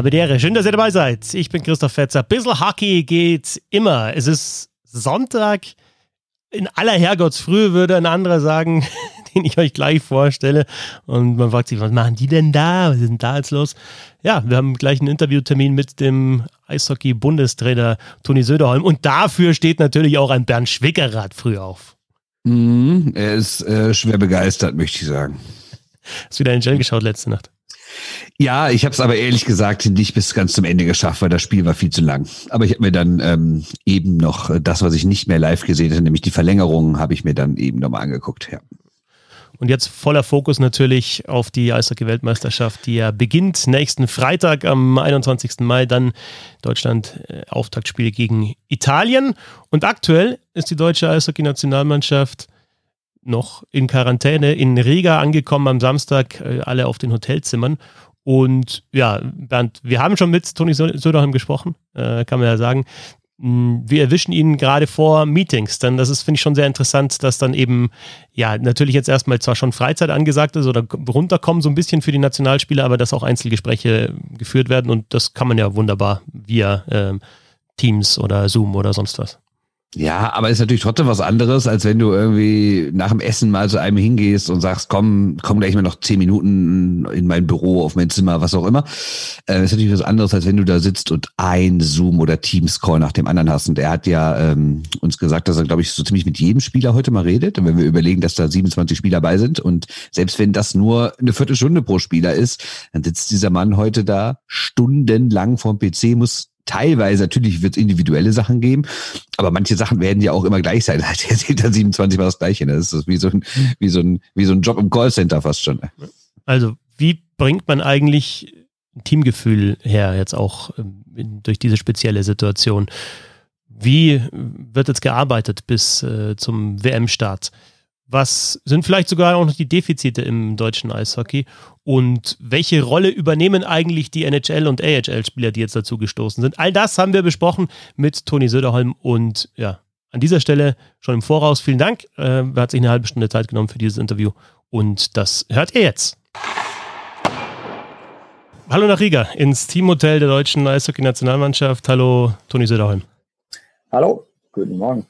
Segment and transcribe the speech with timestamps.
[0.00, 0.40] Habe die Ehre.
[0.40, 1.34] Schön, dass ihr dabei seid.
[1.34, 2.22] Ich bin Christoph Fetzer.
[2.22, 4.16] Bissl Hockey geht immer.
[4.16, 5.66] Es ist Sonntag.
[6.48, 8.82] In aller Herrgottsfrühe würde ein anderer sagen,
[9.34, 10.64] den ich euch gleich vorstelle.
[11.04, 12.88] Und man fragt sich, was machen die denn da?
[12.88, 13.74] Was ist denn da jetzt los?
[14.22, 18.82] Ja, wir haben gleich einen Interviewtermin mit dem Eishockey-Bundestrainer Toni Söderholm.
[18.82, 21.98] Und dafür steht natürlich auch ein Bernd Schwickerath früh auf.
[22.44, 25.38] Mm, er ist äh, schwer begeistert, möchte ich sagen.
[26.24, 27.50] Hast du wieder in den geschaut letzte Nacht?
[28.38, 31.42] Ja, ich habe es aber ehrlich gesagt nicht bis ganz zum Ende geschafft, weil das
[31.42, 32.26] Spiel war viel zu lang.
[32.48, 35.92] Aber ich habe mir dann ähm, eben noch das, was ich nicht mehr live gesehen
[35.92, 38.48] habe, nämlich die Verlängerung, habe ich mir dann eben nochmal angeguckt.
[38.50, 38.60] Ja.
[39.60, 45.60] Und jetzt voller Fokus natürlich auf die Eishockey-Weltmeisterschaft, die ja beginnt nächsten Freitag am 21.
[45.60, 46.12] Mai, dann
[46.62, 49.34] Deutschland äh, Auftaktspiel gegen Italien.
[49.68, 52.48] Und aktuell ist die deutsche Eishockey-Nationalmannschaft
[53.22, 57.78] noch in Quarantäne in Riga angekommen am Samstag, äh, alle auf den Hotelzimmern.
[58.22, 62.84] Und ja, Bernd, wir haben schon mit Toni Söderholm gesprochen, äh, kann man ja sagen.
[63.38, 67.22] Mm, wir erwischen ihn gerade vor Meetings, denn das ist, finde ich, schon sehr interessant,
[67.22, 67.90] dass dann eben,
[68.32, 72.12] ja, natürlich jetzt erstmal zwar schon Freizeit angesagt ist oder runterkommen so ein bisschen für
[72.12, 76.84] die Nationalspieler, aber dass auch Einzelgespräche geführt werden und das kann man ja wunderbar via
[76.88, 77.18] äh,
[77.78, 79.38] Teams oder Zoom oder sonst was.
[79.96, 83.68] Ja, aber ist natürlich trotzdem was anderes, als wenn du irgendwie nach dem Essen mal
[83.68, 87.82] zu einem hingehst und sagst, komm, komm gleich mal noch zehn Minuten in mein Büro,
[87.82, 88.84] auf mein Zimmer, was auch immer.
[89.48, 93.00] Äh, ist natürlich was anderes, als wenn du da sitzt und ein Zoom oder Teams-Call
[93.00, 93.68] nach dem anderen hast.
[93.68, 96.60] Und er hat ja ähm, uns gesagt, dass er, glaube ich, so ziemlich mit jedem
[96.60, 97.58] Spieler heute mal redet.
[97.58, 101.18] Und wenn wir überlegen, dass da 27 Spieler bei sind und selbst wenn das nur
[101.18, 106.50] eine Viertelstunde pro Spieler ist, dann sitzt dieser Mann heute da stundenlang vorm PC, muss
[106.70, 108.82] teilweise, natürlich wird es individuelle Sachen geben,
[109.36, 111.04] aber manche Sachen werden ja auch immer gleich sein.
[111.06, 112.64] Halt jetzt hinter 27 war das Gleiche.
[112.66, 112.74] Ne?
[112.74, 113.44] Das ist wie so, ein,
[113.78, 115.78] wie, so ein, wie so ein Job im Callcenter fast schon.
[115.78, 115.90] Ne?
[116.46, 118.54] Also, wie bringt man eigentlich
[119.04, 122.86] Teamgefühl her, jetzt auch ähm, durch diese spezielle Situation?
[123.68, 127.50] Wie wird jetzt gearbeitet bis äh, zum WM-Start?
[128.12, 131.46] Was sind vielleicht sogar auch noch die Defizite im deutschen Eishockey?
[131.84, 136.58] Und welche Rolle übernehmen eigentlich die NHL- und AHL-Spieler, die jetzt dazu gestoßen sind?
[136.58, 138.96] All das haben wir besprochen mit Toni Söderholm.
[139.00, 139.78] Und ja,
[140.10, 142.02] an dieser Stelle schon im Voraus vielen Dank.
[142.16, 144.32] Äh, er hat sich eine halbe Stunde Zeit genommen für dieses Interview.
[144.70, 146.18] Und das hört ihr jetzt.
[148.68, 151.88] Hallo nach Riga, ins Teamhotel der deutschen Eishockey-Nationalmannschaft.
[151.88, 153.02] Hallo, Toni Söderholm.
[153.92, 155.06] Hallo, guten Morgen.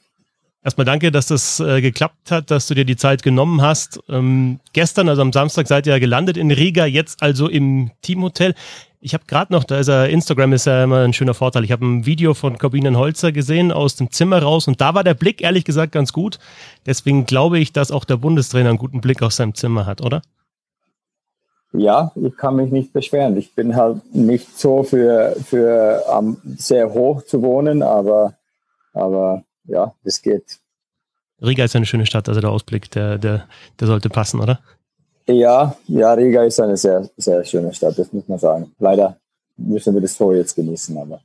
[0.63, 3.99] Erstmal danke, dass das äh, geklappt hat, dass du dir die Zeit genommen hast.
[4.07, 8.53] Ähm, gestern, also am Samstag, seid ihr ja gelandet in Riga, jetzt also im Teamhotel.
[8.99, 11.63] Ich habe gerade noch, da ist ja Instagram ist ja immer ein schöner Vorteil.
[11.63, 15.03] Ich habe ein Video von Corbinen Holzer gesehen aus dem Zimmer raus und da war
[15.03, 16.37] der Blick ehrlich gesagt ganz gut.
[16.85, 20.21] Deswegen glaube ich, dass auch der Bundestrainer einen guten Blick aus seinem Zimmer hat, oder?
[21.73, 23.35] Ja, ich kann mich nicht beschweren.
[23.37, 28.35] Ich bin halt nicht so für, für um, sehr hoch zu wohnen, aber,
[28.93, 30.59] aber ja, das geht.
[31.41, 33.47] Riga ist eine schöne Stadt, also der Ausblick, der, der,
[33.79, 34.59] der sollte passen, oder?
[35.27, 38.71] Ja, ja, Riga ist eine sehr, sehr schöne Stadt, das muss man sagen.
[38.79, 39.17] Leider
[39.57, 41.21] müssen wir das Tor jetzt genießen, aber.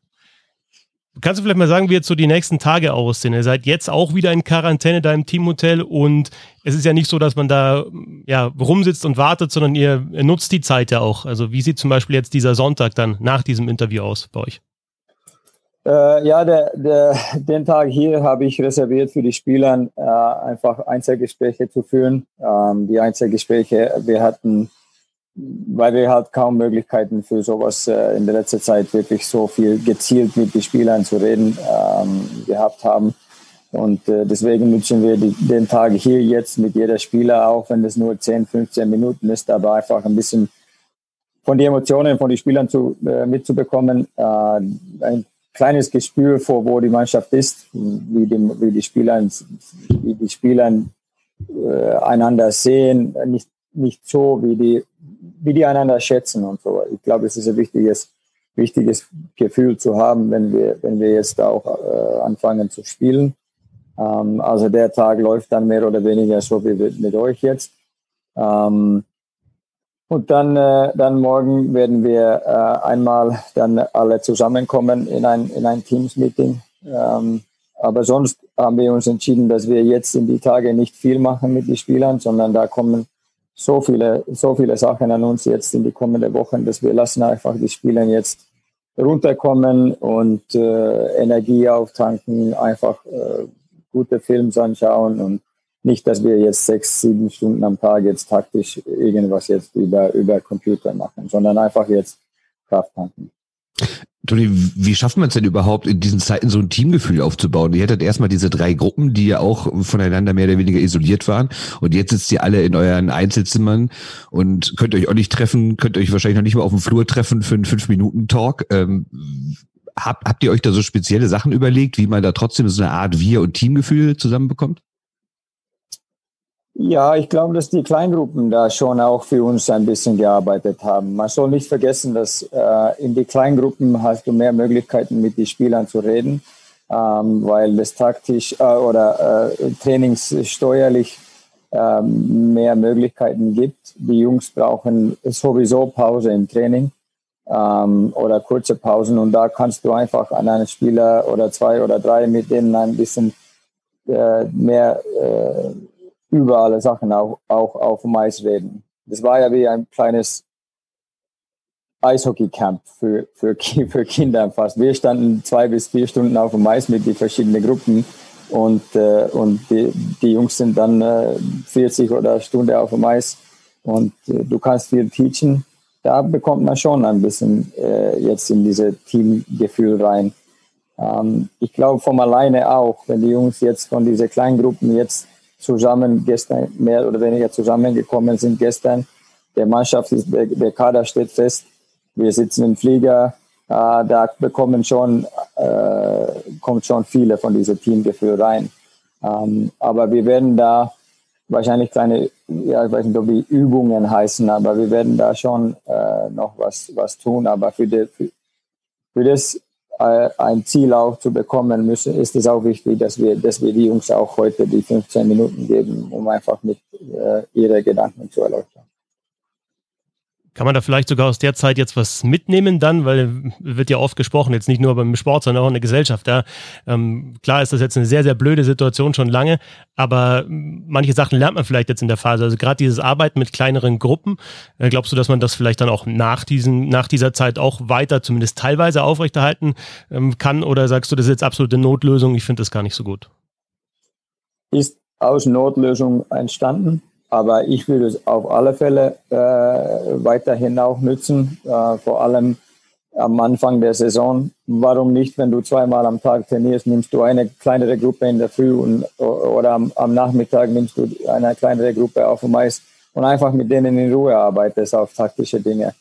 [1.23, 3.33] Kannst du vielleicht mal sagen, wie jetzt so die nächsten Tage aussehen?
[3.33, 6.31] Ihr seid jetzt auch wieder in Quarantäne da im Teamhotel und
[6.63, 7.87] es ist ja nicht so, dass man da
[8.27, 11.25] ja, rumsitzt und wartet, sondern ihr nutzt die Zeit ja auch.
[11.25, 14.61] Also wie sieht zum Beispiel jetzt dieser Sonntag dann nach diesem Interview aus bei euch?
[15.87, 20.85] Äh, ja, der, der, den Tag hier habe ich reserviert für die Spieler, äh, einfach
[20.85, 22.27] Einzelgespräche zu führen.
[22.41, 24.69] Ähm, die Einzelgespräche, wir hatten,
[25.37, 29.79] weil wir halt kaum Möglichkeiten für sowas äh, in der letzten Zeit wirklich so viel
[29.79, 33.15] gezielt mit den Spielern zu reden ähm, gehabt haben.
[33.71, 37.85] Und äh, deswegen nutzen wir die, den Tag hier jetzt mit jeder Spieler, auch wenn
[37.85, 40.49] es nur 10, 15 Minuten ist, aber einfach ein bisschen
[41.45, 45.25] von den Emotionen von den Spielern zu, äh, mitzubekommen, äh, ein
[45.57, 49.21] kleines Gespür vor, wo die Mannschaft ist, wie die, wie die Spieler,
[50.03, 50.73] wie die Spieler
[51.49, 54.85] äh, einander sehen, nicht, nicht so, wie die,
[55.41, 56.83] wie die einander schätzen und so.
[56.93, 58.09] Ich glaube, es ist ein wichtiges,
[58.55, 59.07] wichtiges
[59.37, 63.35] Gefühl zu haben, wenn wir, wenn wir jetzt auch äh, anfangen zu spielen.
[63.99, 67.73] Ähm, also der Tag läuft dann mehr oder weniger so wie mit euch jetzt.
[68.37, 69.05] Ähm,
[70.09, 75.67] und dann, äh, dann morgen werden wir äh, einmal dann alle zusammenkommen in ein, in
[75.67, 76.61] ein Teams-Meeting.
[76.87, 77.43] Ähm,
[77.79, 81.53] aber sonst haben wir uns entschieden, dass wir jetzt in die Tage nicht viel machen
[81.53, 83.07] mit den Spielern, sondern da kommen
[83.55, 87.23] so viele, so viele Sachen an uns jetzt in die kommenden Wochen, dass wir lassen
[87.23, 88.41] einfach die Spieler jetzt
[88.97, 93.47] runterkommen und äh, Energie auftanken, einfach äh,
[93.93, 95.41] gute Filme anschauen und
[95.87, 100.41] nicht, dass wir jetzt sechs, sieben Stunden am Tag jetzt taktisch irgendwas jetzt über, über
[100.41, 102.19] Computer machen, sondern einfach jetzt
[102.69, 103.31] Kraft tanken.
[104.27, 107.73] Toni, wie schafft man es denn überhaupt, in diesen Zeiten so ein Teamgefühl aufzubauen?
[107.73, 111.49] Ihr hattet erstmal diese drei Gruppen, die ja auch voneinander mehr oder weniger isoliert waren.
[111.81, 113.91] Und jetzt sitzt ihr alle in euren Einzelzimmern
[114.31, 117.07] und könnt euch auch nicht treffen, könnt euch wahrscheinlich noch nicht mal auf dem Flur
[117.07, 118.67] treffen für einen Fünf-Minuten-Talk.
[118.71, 119.07] Ähm,
[119.97, 122.91] habt, habt ihr euch da so spezielle Sachen überlegt, wie man da trotzdem so eine
[122.91, 124.81] Art Wir- und Teamgefühl zusammenbekommt?
[126.79, 131.17] Ja, ich glaube, dass die Kleingruppen da schon auch für uns ein bisschen gearbeitet haben.
[131.17, 135.47] Man soll nicht vergessen, dass äh, in die Kleingruppen hast du mehr Möglichkeiten, mit den
[135.47, 136.43] Spielern zu reden,
[136.91, 141.19] ähm, weil es taktisch äh, oder äh, trainingssteuerlich
[141.73, 143.95] ähm, mehr Möglichkeiten gibt.
[143.97, 146.91] Die Jungs brauchen sowieso Pause im Training
[147.47, 151.99] ähm, oder kurze Pausen und da kannst du einfach an einen Spieler oder zwei oder
[151.99, 153.33] drei mit denen ein bisschen
[154.07, 155.71] äh, mehr äh,
[156.31, 158.83] über alle Sachen auch, auch auf dem Eis reden.
[159.07, 160.45] Das war ja wie ein kleines
[162.01, 163.57] Eishockey-Camp für, für,
[163.89, 164.79] für Kinder fast.
[164.79, 168.05] Wir standen zwei bis vier Stunden auf dem Eis mit den verschiedenen Gruppen
[168.51, 169.93] und, äh, und die,
[170.23, 171.35] die Jungs sind dann äh,
[171.67, 173.37] 40 oder Stunde auf dem Eis
[173.83, 175.65] und äh, du kannst viel teachen.
[176.03, 180.33] Da bekommt man schon ein bisschen äh, jetzt in diese Teamgefühl rein.
[180.99, 185.27] Ähm, ich glaube vom alleine auch, wenn die Jungs jetzt von diesen kleinen Gruppen jetzt
[185.59, 189.07] zusammen gestern, mehr oder weniger zusammengekommen sind gestern.
[189.55, 191.65] Der Mannschaft ist, der, der Kader steht fest.
[192.15, 193.35] Wir sitzen im Flieger.
[193.69, 195.27] Äh, da bekommen schon,
[195.57, 196.27] äh,
[196.61, 198.71] kommt schon viele von diesem Teamgefühl rein.
[199.23, 200.93] Ähm, aber wir werden da
[201.49, 205.77] wahrscheinlich kleine, ja, ich weiß nicht, ob die Übungen heißen, aber wir werden da schon
[205.87, 207.47] äh, noch was, was tun.
[207.47, 208.29] Aber für, die, für,
[209.15, 209.61] für das
[209.99, 213.87] ein Ziel auch zu bekommen müssen, ist es auch wichtig, dass wir, dass wir die
[213.87, 218.83] Jungs auch heute die 15 Minuten geben, um einfach mit äh, ihre Gedanken zu erläutern.
[220.57, 223.99] Kann man da vielleicht sogar aus der Zeit jetzt was mitnehmen dann, weil wird ja
[223.99, 226.27] oft gesprochen, jetzt nicht nur beim Sport, sondern auch in der Gesellschaft.
[226.27, 226.45] Ja.
[226.87, 229.59] Ähm, klar ist das jetzt eine sehr, sehr blöde Situation schon lange,
[229.97, 232.45] aber manche Sachen lernt man vielleicht jetzt in der Phase.
[232.45, 234.39] Also gerade dieses Arbeiten mit kleineren Gruppen,
[234.79, 237.81] äh, glaubst du, dass man das vielleicht dann auch nach, diesen, nach dieser Zeit auch
[237.83, 239.75] weiter, zumindest teilweise aufrechterhalten
[240.11, 240.65] ähm, kann?
[240.65, 243.29] Oder sagst du, das ist jetzt absolute Notlösung, ich finde das gar nicht so gut?
[244.71, 251.59] Ist aus Notlösung entstanden aber ich würde es auf alle Fälle äh, weiterhin auch nutzen,
[251.65, 252.57] äh, vor allem
[253.17, 254.51] am Anfang der Saison.
[254.67, 258.49] Warum nicht, wenn du zweimal am Tag trainierst, nimmst du eine kleinere Gruppe in der
[258.49, 262.83] Früh und, oder am, am Nachmittag nimmst du eine kleinere Gruppe auf dem Eis
[263.15, 265.95] und einfach mit denen in Ruhe arbeitest auf taktische Dinge.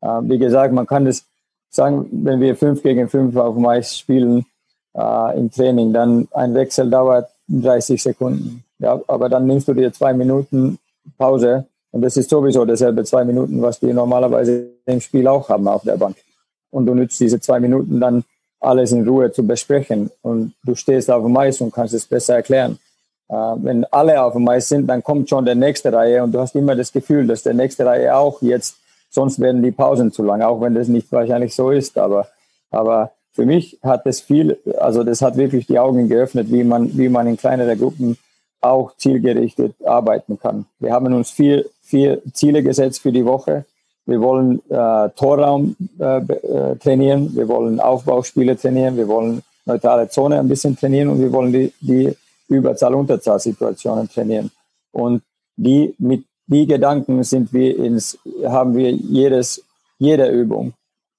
[0.00, 1.24] Äh, wie gesagt, man kann das
[1.70, 4.46] sagen, wenn wir fünf gegen fünf auf dem Eis spielen
[4.94, 8.64] äh, im Training, dann ein Wechsel dauert 30 Sekunden.
[8.80, 10.78] Ja, aber dann nimmst du dir zwei Minuten
[11.18, 15.68] Pause und das ist sowieso dasselbe zwei Minuten, was die normalerweise im Spiel auch haben
[15.68, 16.16] auf der Bank.
[16.70, 18.24] Und du nützt diese zwei Minuten dann
[18.60, 22.36] alles in Ruhe zu besprechen und du stehst auf dem Eis und kannst es besser
[22.36, 22.78] erklären.
[23.28, 26.40] Äh, wenn alle auf dem Eis sind, dann kommt schon der nächste Reihe und du
[26.40, 28.76] hast immer das Gefühl, dass der nächste Reihe auch jetzt,
[29.10, 32.28] sonst werden die Pausen zu lang, auch wenn das nicht wahrscheinlich so ist, aber,
[32.70, 36.96] aber für mich hat das viel, also das hat wirklich die Augen geöffnet, wie man,
[36.96, 38.18] wie man in kleinere Gruppen
[38.60, 40.66] auch zielgerichtet arbeiten kann.
[40.78, 43.64] Wir haben uns vier, vier Ziele gesetzt für die Woche.
[44.06, 50.38] Wir wollen äh, Torraum äh, äh, trainieren, wir wollen Aufbauspiele trainieren, wir wollen neutrale Zone
[50.38, 52.14] ein bisschen trainieren und wir wollen die, die
[52.48, 54.50] Überzahl-Unterzahl-Situationen trainieren.
[54.92, 55.22] Und
[55.56, 59.62] die, mit die Gedanken sind wir ins, haben wir jedes,
[59.98, 60.72] jede Übung,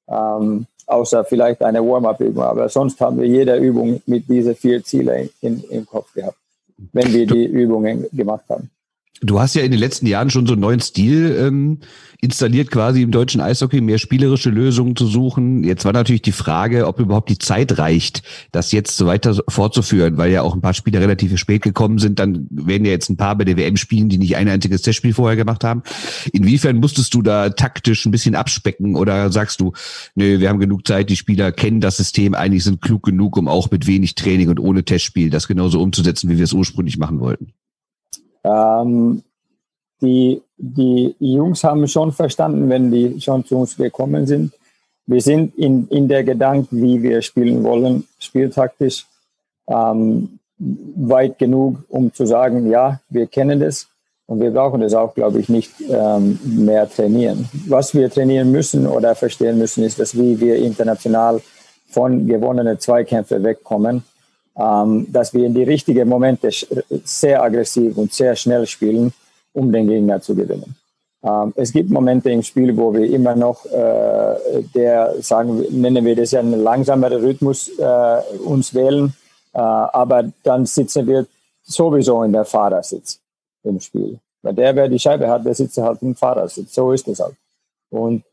[0.09, 5.29] ähm, außer vielleicht eine Warm-up-Übung, aber sonst haben wir jede Übung mit diese vier Ziele
[5.39, 6.40] in, im Kopf gehabt
[6.93, 8.69] wenn wir die Übungen gemacht haben.
[9.23, 11.77] Du hast ja in den letzten Jahren schon so einen neuen Stil ähm,
[12.21, 15.63] installiert, quasi im deutschen Eishockey, mehr spielerische Lösungen zu suchen.
[15.63, 20.17] Jetzt war natürlich die Frage, ob überhaupt die Zeit reicht, das jetzt so weiter fortzuführen,
[20.17, 22.17] weil ja auch ein paar Spieler relativ spät gekommen sind.
[22.17, 25.13] Dann werden ja jetzt ein paar bei der WM spielen, die nicht ein einziges Testspiel
[25.13, 25.83] vorher gemacht haben.
[26.33, 29.73] Inwiefern musstest du da taktisch ein bisschen abspecken oder sagst du,
[30.15, 33.47] nö, wir haben genug Zeit, die Spieler kennen das System, eigentlich sind klug genug, um
[33.47, 37.19] auch mit wenig Training und ohne Testspiel das genauso umzusetzen, wie wir es ursprünglich machen
[37.19, 37.53] wollten?
[38.43, 39.23] Ähm,
[40.01, 44.53] die, die Jungs haben schon verstanden, wenn die schon zu uns gekommen sind.
[45.05, 49.05] Wir sind in, in der Gedanke, wie wir spielen wollen, spieltaktisch,
[49.67, 53.87] ähm, weit genug, um zu sagen, ja, wir kennen das
[54.27, 57.49] und wir brauchen das auch, glaube ich, nicht ähm, mehr trainieren.
[57.67, 61.41] Was wir trainieren müssen oder verstehen müssen, ist, dass wie wir international
[61.89, 64.03] von gewonnenen Zweikämpfen wegkommen
[64.53, 66.49] dass wir in die richtigen Momente
[67.05, 69.13] sehr aggressiv und sehr schnell spielen,
[69.53, 70.75] um den Gegner zu gewinnen.
[71.23, 76.15] Ähm, es gibt Momente im Spiel, wo wir immer noch äh, der, sagen, nennen wir
[76.15, 79.13] das ja einen langsameren Rhythmus äh, uns wählen,
[79.53, 81.27] äh, aber dann sitzen wir
[81.61, 83.19] sowieso in der Fahrersitz
[83.63, 84.19] im Spiel.
[84.41, 86.73] Weil der, wer die Scheibe hat, der sitzt halt im Fahrersitz.
[86.73, 87.35] So ist es halt.
[87.91, 88.23] Und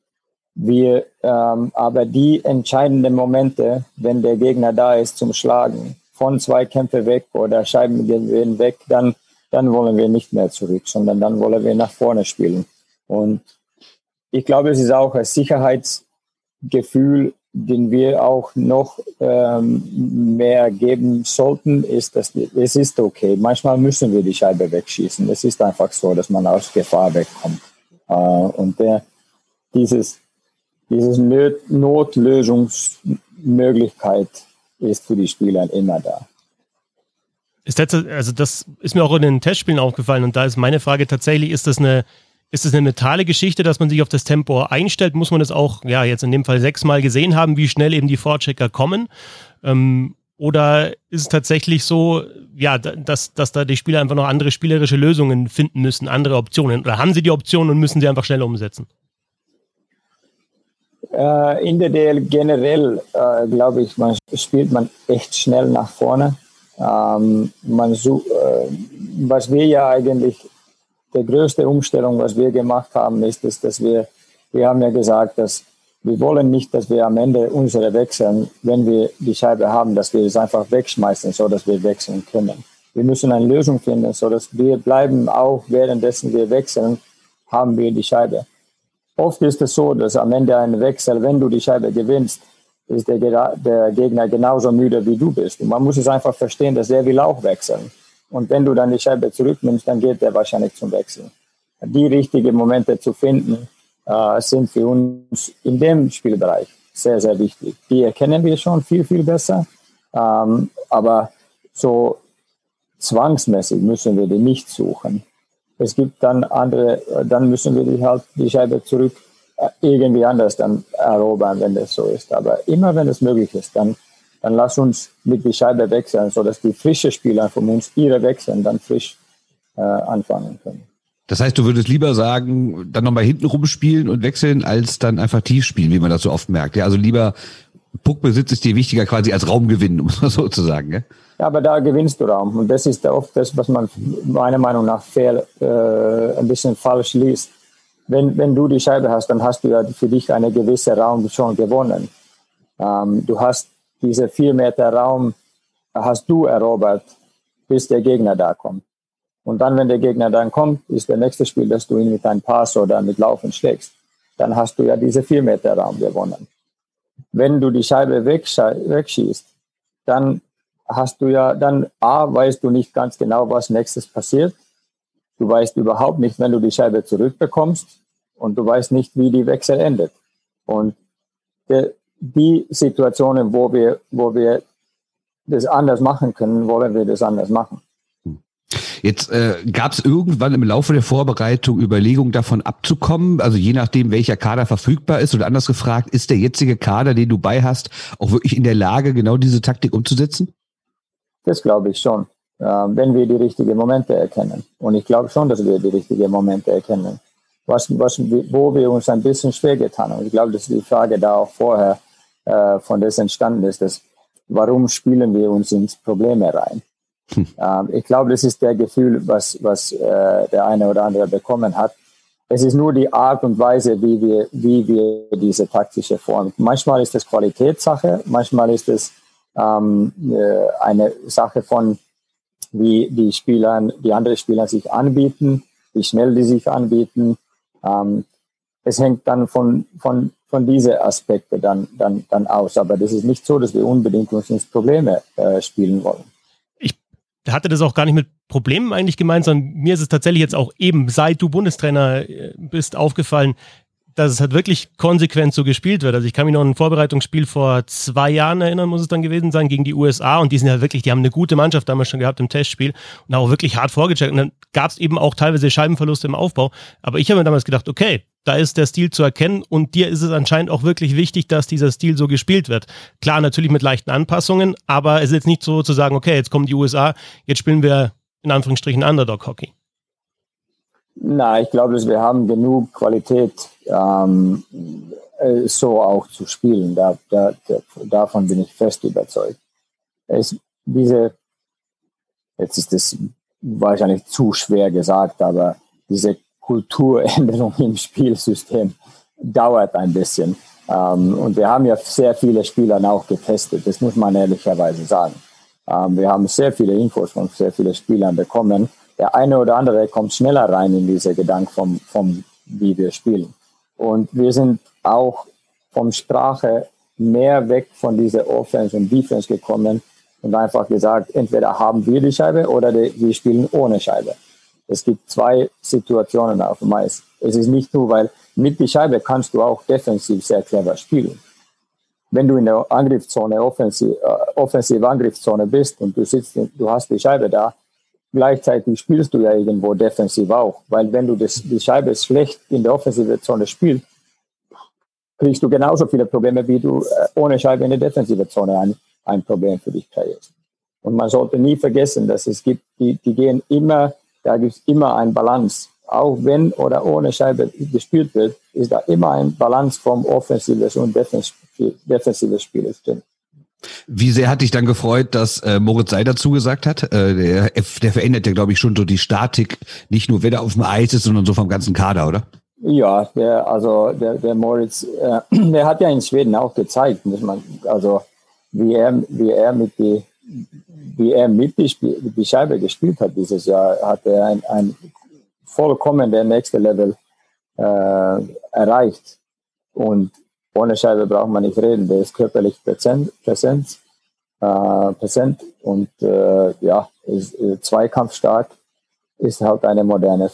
[0.55, 6.67] wir, ähm, aber die entscheidenden Momente, wenn der Gegner da ist zum Schlagen, von zwei
[6.67, 9.15] Kämpfe weg oder Scheiben gehen weg, dann,
[9.51, 12.65] dann wollen wir nicht mehr zurück, sondern dann wollen wir nach vorne spielen.
[13.07, 13.41] Und
[14.31, 21.83] ich glaube, es ist auch ein Sicherheitsgefühl, den wir auch noch ähm, mehr geben sollten,
[21.83, 23.37] ist, dass es ist okay.
[23.37, 25.31] Manchmal müssen wir die Scheibe wegschießen.
[25.31, 27.63] Es ist einfach so, dass man aus Gefahr wegkommt.
[28.09, 29.03] Äh, und der,
[29.73, 30.19] dieses,
[30.91, 31.17] dieses
[31.69, 34.29] Notlösungsmöglichkeit
[34.79, 36.27] ist für die Spieler immer da.
[37.65, 40.81] Ist das, also das ist mir auch in den Testspielen aufgefallen und da ist meine
[40.81, 42.05] Frage tatsächlich, ist das eine
[42.51, 45.15] ist es eine mentale Geschichte, dass man sich auf das Tempo einstellt?
[45.15, 48.09] Muss man das auch, ja, jetzt in dem Fall sechsmal gesehen haben, wie schnell eben
[48.09, 49.09] die Vorchecker kommen?
[49.63, 52.23] Ähm, oder ist es tatsächlich so,
[52.55, 56.81] ja, dass, dass da die Spieler einfach noch andere spielerische Lösungen finden müssen, andere Optionen?
[56.81, 58.87] Oder haben sie die Optionen und müssen sie einfach schnell umsetzen?
[61.13, 66.37] Äh, in der DL generell, äh, glaube ich, man spielt man echt schnell nach vorne.
[66.79, 68.69] Ähm, man such, äh,
[69.27, 70.47] was wir ja eigentlich
[71.15, 74.07] die größte Umstellung, was wir gemacht haben, ist, ist, dass wir,
[74.53, 75.65] wir haben ja gesagt, dass
[76.03, 80.13] wir wollen nicht, dass wir am Ende unsere wechseln, wenn wir die Scheibe haben, dass
[80.15, 82.65] wir es einfach wegschmeißen, so dass wir wechseln können.
[82.95, 87.01] Wir müssen eine Lösung finden, so dass wir bleiben, auch währenddessen wir wechseln,
[87.51, 88.47] haben wir die Scheibe.
[89.19, 92.41] Oft ist es so, dass am Ende ein Wechsel, wenn du die Scheibe gewinnst,
[92.87, 95.61] ist der, der Gegner genauso müde wie du bist.
[95.61, 97.91] Und man muss es einfach verstehen, dass er will auch wechseln.
[98.31, 101.31] Und wenn du dann die Scheibe zurücknimmst, dann geht der wahrscheinlich zum Wechsel.
[101.83, 103.69] Die richtigen Momente zu finden,
[104.07, 107.75] äh, sind für uns in dem Spielbereich sehr, sehr wichtig.
[107.91, 109.67] Die erkennen wir schon viel, viel besser.
[110.13, 111.33] Ähm, aber
[111.73, 112.19] so
[112.99, 115.25] zwangsmäßig müssen wir die nicht suchen.
[115.79, 119.17] Es gibt dann andere, dann müssen wir die halt die Scheibe zurück
[119.57, 122.33] äh, irgendwie anders dann erobern, wenn das so ist.
[122.33, 123.97] Aber immer wenn es möglich ist, dann
[124.41, 128.63] dann lass uns mit die Scheibe wechseln, sodass die frischen Spieler von uns ihre wechseln,
[128.63, 129.17] dann frisch
[129.77, 130.83] äh, anfangen können.
[131.27, 135.43] Das heißt, du würdest lieber sagen, dann nochmal hinten rumspielen und wechseln, als dann einfach
[135.43, 136.77] tief spielen, wie man das so oft merkt.
[136.77, 137.35] Ja, also lieber
[138.03, 140.93] Puckbesitz ist dir wichtiger quasi als Raumgewinn, um es mal so zu sagen.
[140.93, 141.03] Ja?
[141.39, 142.57] Ja, aber da gewinnst du Raum.
[142.57, 143.89] Und das ist oft das, was man
[144.25, 147.51] meiner Meinung nach fehl, äh, ein bisschen falsch liest.
[148.09, 151.29] Wenn, wenn du die Scheibe hast, dann hast du ja für dich eine gewisse Raum
[151.29, 152.09] schon gewonnen.
[152.79, 153.69] Ähm, du hast
[154.03, 155.35] diese vier Meter Raum
[155.95, 157.05] hast du erobert,
[157.69, 158.83] bis der Gegner da kommt.
[159.45, 162.25] Und dann, wenn der Gegner dann kommt, ist der nächste Spiel, dass du ihn mit
[162.27, 163.93] einem Pass oder mit Laufen schlägst.
[164.37, 166.47] Dann hast du ja diese vier Meter Raum gewonnen.
[167.33, 169.47] Wenn du die Scheibe wegschießt,
[170.07, 170.41] dann
[170.89, 174.55] hast du ja, dann A, weißt du nicht ganz genau, was nächstes passiert.
[175.39, 177.87] Du weißt überhaupt nicht, wenn du die Scheibe zurückbekommst
[178.35, 180.13] und du weißt nicht, wie die Wechsel endet.
[180.67, 180.95] Und
[181.69, 184.63] der, die Situationen, wo wir, wo wir
[185.47, 187.81] das anders machen können, wollen wir das anders machen.
[189.03, 194.11] Jetzt äh, gab es irgendwann im Laufe der Vorbereitung Überlegungen davon abzukommen, also je nachdem,
[194.11, 197.91] welcher Kader verfügbar ist oder anders gefragt, ist der jetzige Kader, den du bei hast,
[198.19, 200.53] auch wirklich in der Lage, genau diese Taktik umzusetzen?
[201.49, 202.27] Das glaube ich schon,
[202.59, 204.65] äh, wenn wir die richtigen Momente erkennen.
[204.79, 207.19] Und ich glaube schon, dass wir die richtigen Momente erkennen.
[207.67, 210.25] Was, was, wo wir uns ein bisschen schwer getan haben.
[210.27, 211.99] Ich glaube, das ist die Frage da auch vorher
[212.45, 214.01] äh, von das entstanden ist, dass
[214.49, 216.83] warum spielen wir uns ins Probleme rein?
[217.35, 217.47] Hm.
[217.59, 221.77] Ähm, ich glaube, das ist der Gefühl, was, was äh, der eine oder andere bekommen
[221.77, 221.95] hat.
[222.49, 226.53] Es ist nur die Art und Weise, wie wir, wie wir diese taktische Form.
[226.57, 229.13] Manchmal ist es Qualitätssache, manchmal ist es
[229.59, 231.99] ähm, äh, eine Sache von,
[232.73, 237.39] wie die Spieler, die anderen Spieler sich anbieten, wie schnell die sich anbieten.
[237.83, 238.25] Ähm,
[238.85, 242.79] es hängt dann von, von von diesen Aspekten dann, dann, dann aus.
[242.79, 246.25] Aber das ist nicht so, dass wir unbedingt uns ins Probleme äh, spielen wollen.
[246.79, 246.95] Ich
[247.49, 250.55] hatte das auch gar nicht mit Problemen eigentlich gemeint, sondern mir ist es tatsächlich jetzt
[250.55, 253.55] auch eben, seit du Bundestrainer äh, bist, aufgefallen,
[254.19, 256.13] dass es halt wirklich konsequent so gespielt wird.
[256.13, 259.23] Also ich kann mich noch an ein Vorbereitungsspiel vor zwei Jahren erinnern, muss es dann
[259.23, 261.89] gewesen sein, gegen die USA und die sind ja wirklich, die haben eine gute Mannschaft
[261.89, 262.95] damals schon gehabt im Testspiel
[263.29, 264.33] und auch wirklich hart vorgecheckt.
[264.33, 266.73] Und dann gab es eben auch teilweise Scheibenverluste im Aufbau.
[267.01, 270.09] Aber ich habe mir damals gedacht, okay, da ist der Stil zu erkennen und dir
[270.09, 272.87] ist es anscheinend auch wirklich wichtig, dass dieser Stil so gespielt wird.
[273.21, 276.51] Klar, natürlich mit leichten Anpassungen, aber es ist jetzt nicht so zu sagen, okay, jetzt
[276.51, 277.15] kommen die USA,
[277.47, 279.73] jetzt spielen wir in Anführungsstrichen Underdog-Hockey.
[281.21, 283.53] Na, ich glaube, dass wir haben genug Qualität,
[283.89, 284.65] ähm,
[285.39, 286.95] äh, so auch zu spielen.
[286.95, 289.59] Da, da, da, davon bin ich fest überzeugt.
[290.27, 291.35] Es, diese,
[292.59, 293.17] jetzt ist es
[293.61, 295.77] wahrscheinlich zu schwer gesagt, aber
[296.09, 298.95] diese Kulturänderung im Spielsystem
[299.37, 300.57] dauert ein bisschen.
[300.89, 305.35] Ähm, und wir haben ja sehr viele Spieler auch getestet, das muss man ehrlicherweise sagen.
[305.87, 308.89] Ähm, wir haben sehr viele Infos von sehr vielen Spielern bekommen.
[309.19, 313.53] Der eine oder andere kommt schneller rein in diese Gedanken vom, vom wie wir spielen.
[313.99, 315.47] Und wir sind auch
[315.93, 316.89] vom Sprache
[317.19, 320.01] mehr weg von dieser Offense und Defense gekommen
[320.41, 324.35] und einfach gesagt, entweder haben wir die Scheibe oder die, wir spielen ohne Scheibe.
[324.87, 327.23] Es gibt zwei Situationen auf dem Eis.
[327.41, 331.39] Es ist nicht nur, weil mit die Scheibe kannst du auch defensiv sehr clever spielen.
[332.31, 337.11] Wenn du in der Angriffszone, offensiv, äh, offensive Angriffszone bist und du sitzt, du hast
[337.11, 337.75] die Scheibe da,
[338.33, 342.83] gleichzeitig spielst du ja irgendwo defensiv auch, weil wenn du das, die Scheibe schlecht in
[342.83, 344.05] der offensive Zone spielst,
[345.39, 348.97] kriegst du genauso viele Probleme, wie du äh, ohne Scheibe in der defensive Zone ein,
[349.25, 350.53] ein Problem für dich kreierst.
[351.03, 354.83] Und man sollte nie vergessen, dass es gibt, die, die gehen immer, da gibt es
[354.87, 360.01] immer ein Balance auch wenn oder ohne Scheibe gespielt wird, ist da immer ein Balance
[360.01, 363.23] vom offensives und defensives Spiel drin.
[364.07, 367.05] Wie sehr hat dich dann gefreut, dass äh, Moritz Seider zugesagt hat?
[367.13, 370.59] Äh, der, der verändert ja, glaube ich, schon so die Statik, nicht nur, wer da
[370.61, 372.43] auf dem Eis ist, sondern so vom ganzen Kader, oder?
[372.81, 377.41] Ja, der, also der, der Moritz, äh, der hat ja in Schweden auch gezeigt, dass
[377.41, 378.23] man, also
[378.73, 380.23] wie er, wie er mit die,
[381.17, 384.97] wie er mit die, die Scheibe gespielt hat dieses Jahr, hat er ein, ein
[385.65, 387.17] vollkommen der nächste Level
[387.77, 388.39] äh,
[388.73, 389.39] erreicht.
[389.93, 390.31] Und
[390.79, 392.09] ohne Scheibe braucht man nicht reden.
[392.09, 393.99] Der ist körperlich präsent, präsent,
[394.61, 398.71] äh, präsent und äh, ja, ist äh, zweikampfstark,
[399.39, 400.51] ist halt eine moderne,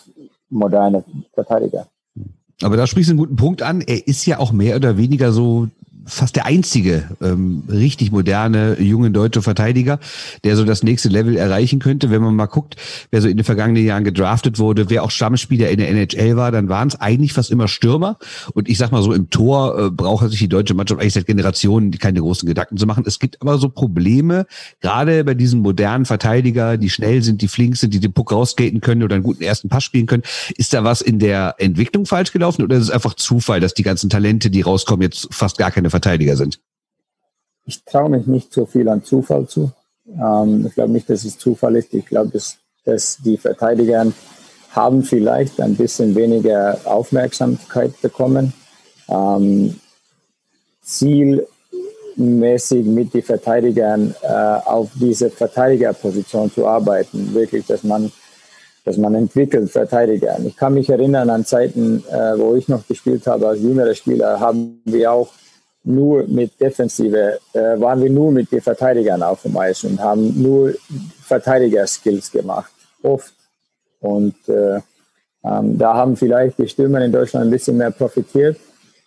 [0.51, 1.87] moderne Verteidiger.
[2.63, 3.81] Aber da sprichst du einen guten Punkt an.
[3.81, 5.69] Er ist ja auch mehr oder weniger so
[6.07, 9.99] fast der einzige ähm, richtig moderne junge deutsche Verteidiger,
[10.45, 12.11] der so das nächste Level erreichen könnte.
[12.11, 12.77] Wenn man mal guckt,
[13.11, 16.53] wer so in den vergangenen Jahren gedraftet wurde, wer auch Stammspieler in der NHL war,
[16.53, 18.19] dann waren es eigentlich fast immer Stürmer.
[18.53, 21.27] Und ich sag mal so, im Tor äh, braucht sich die deutsche Mannschaft eigentlich seit
[21.27, 23.05] Generationen keine großen Gedanken zu machen.
[23.07, 24.47] Es gibt aber so Probleme,
[24.81, 28.81] gerade bei diesen modernen Verteidiger, die schnell sind, die flink sind, die den Puck rausskaten
[28.81, 30.23] können oder einen guten ersten Pass spielen können.
[30.57, 33.83] Ist da was in der Entwicklung falsch gelaufen oder ist es einfach Zufall, dass die
[33.83, 36.61] ganzen Talente, die rauskommen, jetzt fast gar keine Verteidiger sind?
[37.67, 39.71] Ich traue mich nicht so viel an Zufall zu.
[40.09, 41.95] Ähm, ich glaube nicht, dass es Zufall ist.
[41.95, 44.05] Ich glaube, dass, dass die Verteidiger
[44.71, 48.53] haben vielleicht ein bisschen weniger Aufmerksamkeit bekommen.
[49.09, 49.79] Ähm,
[50.83, 51.47] zielmäßig
[52.87, 57.33] mit den Verteidigern äh, auf diese Verteidigerposition zu arbeiten.
[57.33, 58.11] Wirklich, dass man,
[58.85, 60.41] dass man entwickelt Verteidiger.
[60.45, 64.41] Ich kann mich erinnern an Zeiten, äh, wo ich noch gespielt habe als jüngerer Spieler,
[64.41, 65.31] haben wir auch
[65.85, 70.43] nur mit Defensive, äh, waren wir nur mit den Verteidigern auf dem Eis und haben
[70.43, 70.75] nur
[71.23, 73.35] Verteidiger-Skills gemacht, oft.
[74.01, 74.81] Und äh,
[75.45, 78.57] ähm, da haben vielleicht die Stürmer in Deutschland ein bisschen mehr profitiert.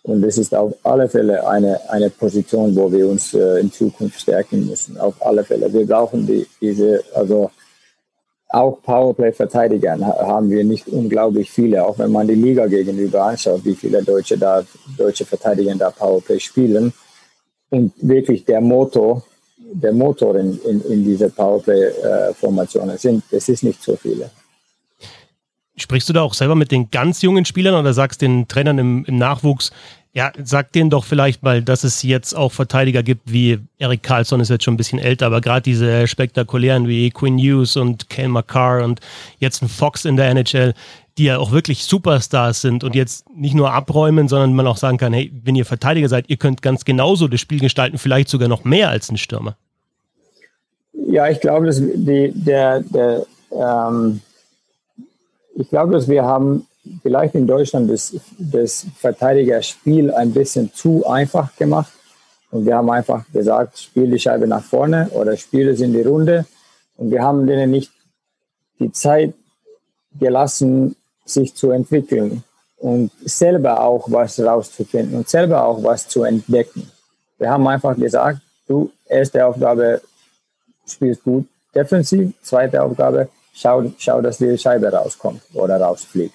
[0.02, 4.20] Und das ist auf alle Fälle eine, eine Position, wo wir uns äh, in Zukunft
[4.20, 4.96] stärken müssen.
[4.98, 5.72] Auf alle Fälle.
[5.72, 7.50] Wir brauchen die, diese, also
[8.50, 13.74] auch Powerplay-Verteidiger haben wir nicht unglaublich viele, auch wenn man die Liga gegenüber anschaut, wie
[13.74, 14.64] viele Deutsche da,
[14.96, 16.92] deutsche Verteidiger da Powerplay spielen.
[17.70, 19.22] Und wirklich der Motor,
[19.58, 24.30] der Motor in, in, in diese Powerplay-Formationen sind, es ist nicht so viele.
[25.76, 29.04] Sprichst du da auch selber mit den ganz jungen Spielern oder sagst den Trainern im,
[29.04, 29.70] im Nachwuchs,
[30.12, 34.40] ja, sag denen doch vielleicht mal, dass es jetzt auch Verteidiger gibt, wie Eric Carlson
[34.40, 38.28] ist jetzt schon ein bisschen älter, aber gerade diese spektakulären wie Quinn Hughes und Kale
[38.28, 39.00] McCarr und
[39.38, 40.74] jetzt ein Fox in der NHL,
[41.18, 44.98] die ja auch wirklich Superstars sind und jetzt nicht nur abräumen, sondern man auch sagen
[44.98, 48.48] kann, hey, wenn ihr Verteidiger seid, ihr könnt ganz genauso das Spiel gestalten, vielleicht sogar
[48.48, 49.56] noch mehr als ein Stürmer.
[50.92, 54.20] Ja, ich glaube, dass die, der, der ähm,
[55.58, 56.67] ich glaube, dass wir haben
[57.02, 61.92] vielleicht in Deutschland das, das Verteidigerspiel ein bisschen zu einfach gemacht.
[62.50, 66.02] Und wir haben einfach gesagt, spiel die Scheibe nach vorne oder spiel es in die
[66.02, 66.46] Runde.
[66.96, 67.92] Und wir haben denen nicht
[68.78, 69.34] die Zeit
[70.18, 72.42] gelassen, sich zu entwickeln
[72.78, 76.90] und selber auch was rauszufinden und selber auch was zu entdecken.
[77.38, 80.00] Wir haben einfach gesagt, du, erste Aufgabe,
[80.86, 86.34] spielst gut defensiv, zweite Aufgabe, schau, schau dass die Scheibe rauskommt oder rausfliegt.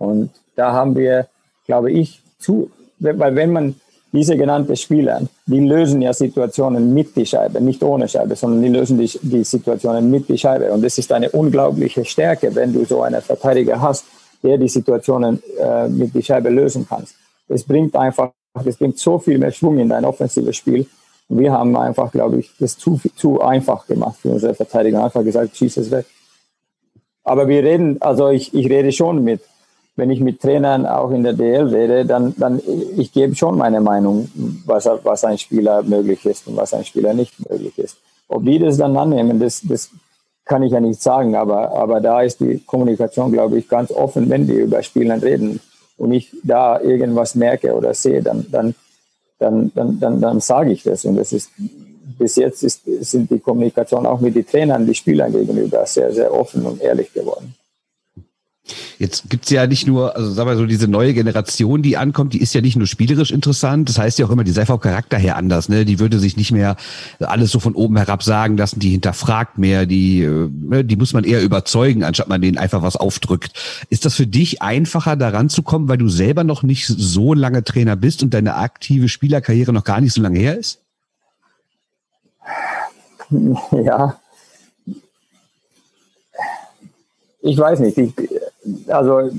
[0.00, 1.28] Und da haben wir,
[1.66, 3.74] glaube ich, zu, weil wenn man
[4.12, 8.68] diese genannten Spieler, die lösen ja Situationen mit die Scheibe, nicht ohne Scheibe, sondern die
[8.68, 10.72] lösen die, die Situationen mit die Scheibe.
[10.72, 14.06] Und das ist eine unglaubliche Stärke, wenn du so einen Verteidiger hast,
[14.42, 17.14] der die Situationen äh, mit die Scheibe lösen kannst.
[17.46, 18.30] Es bringt einfach,
[18.64, 20.86] es bringt so viel mehr Schwung in dein offensives Spiel.
[21.28, 25.04] Und wir haben einfach, glaube ich, das zu, zu einfach gemacht für unsere Verteidiger.
[25.04, 26.06] Einfach gesagt, schieß es weg.
[27.22, 29.40] Aber wir reden, also ich, ich rede schon mit,
[30.00, 32.58] wenn ich mit Trainern auch in der DL rede, dann, dann
[32.96, 34.30] ich gebe schon meine Meinung,
[34.64, 37.98] was, was ein Spieler möglich ist und was ein Spieler nicht möglich ist.
[38.26, 39.90] Ob die das dann annehmen, das, das
[40.46, 44.30] kann ich ja nicht sagen, aber, aber da ist die Kommunikation, glaube ich, ganz offen,
[44.30, 45.60] wenn wir über Spielen reden
[45.98, 48.74] und ich da irgendwas merke oder sehe, dann, dann,
[49.38, 51.04] dann, dann, dann, dann sage ich das.
[51.04, 51.50] Und das ist
[52.18, 56.32] bis jetzt ist, sind die Kommunikation auch mit den Trainern, die Spielern gegenüber sehr, sehr
[56.32, 57.54] offen und ehrlich geworden.
[58.98, 62.40] Jetzt gibt's ja nicht nur, also sagen wir so, diese neue Generation, die ankommt, die
[62.40, 65.18] ist ja nicht nur spielerisch interessant, das heißt ja auch immer, die sei vom Charakter
[65.18, 65.84] her anders, ne?
[65.84, 66.76] Die würde sich nicht mehr
[67.20, 71.12] alles so von oben herab sagen lassen, die hinterfragt mehr, die, äh, ne, die muss
[71.12, 73.52] man eher überzeugen, anstatt man denen einfach was aufdrückt.
[73.88, 77.64] Ist das für dich einfacher, daran zu kommen, weil du selber noch nicht so lange
[77.64, 80.80] Trainer bist und deine aktive Spielerkarriere noch gar nicht so lange her ist?
[83.72, 84.18] Ja.
[87.42, 87.96] Ich weiß nicht.
[87.96, 88.12] Ich,
[88.88, 89.30] also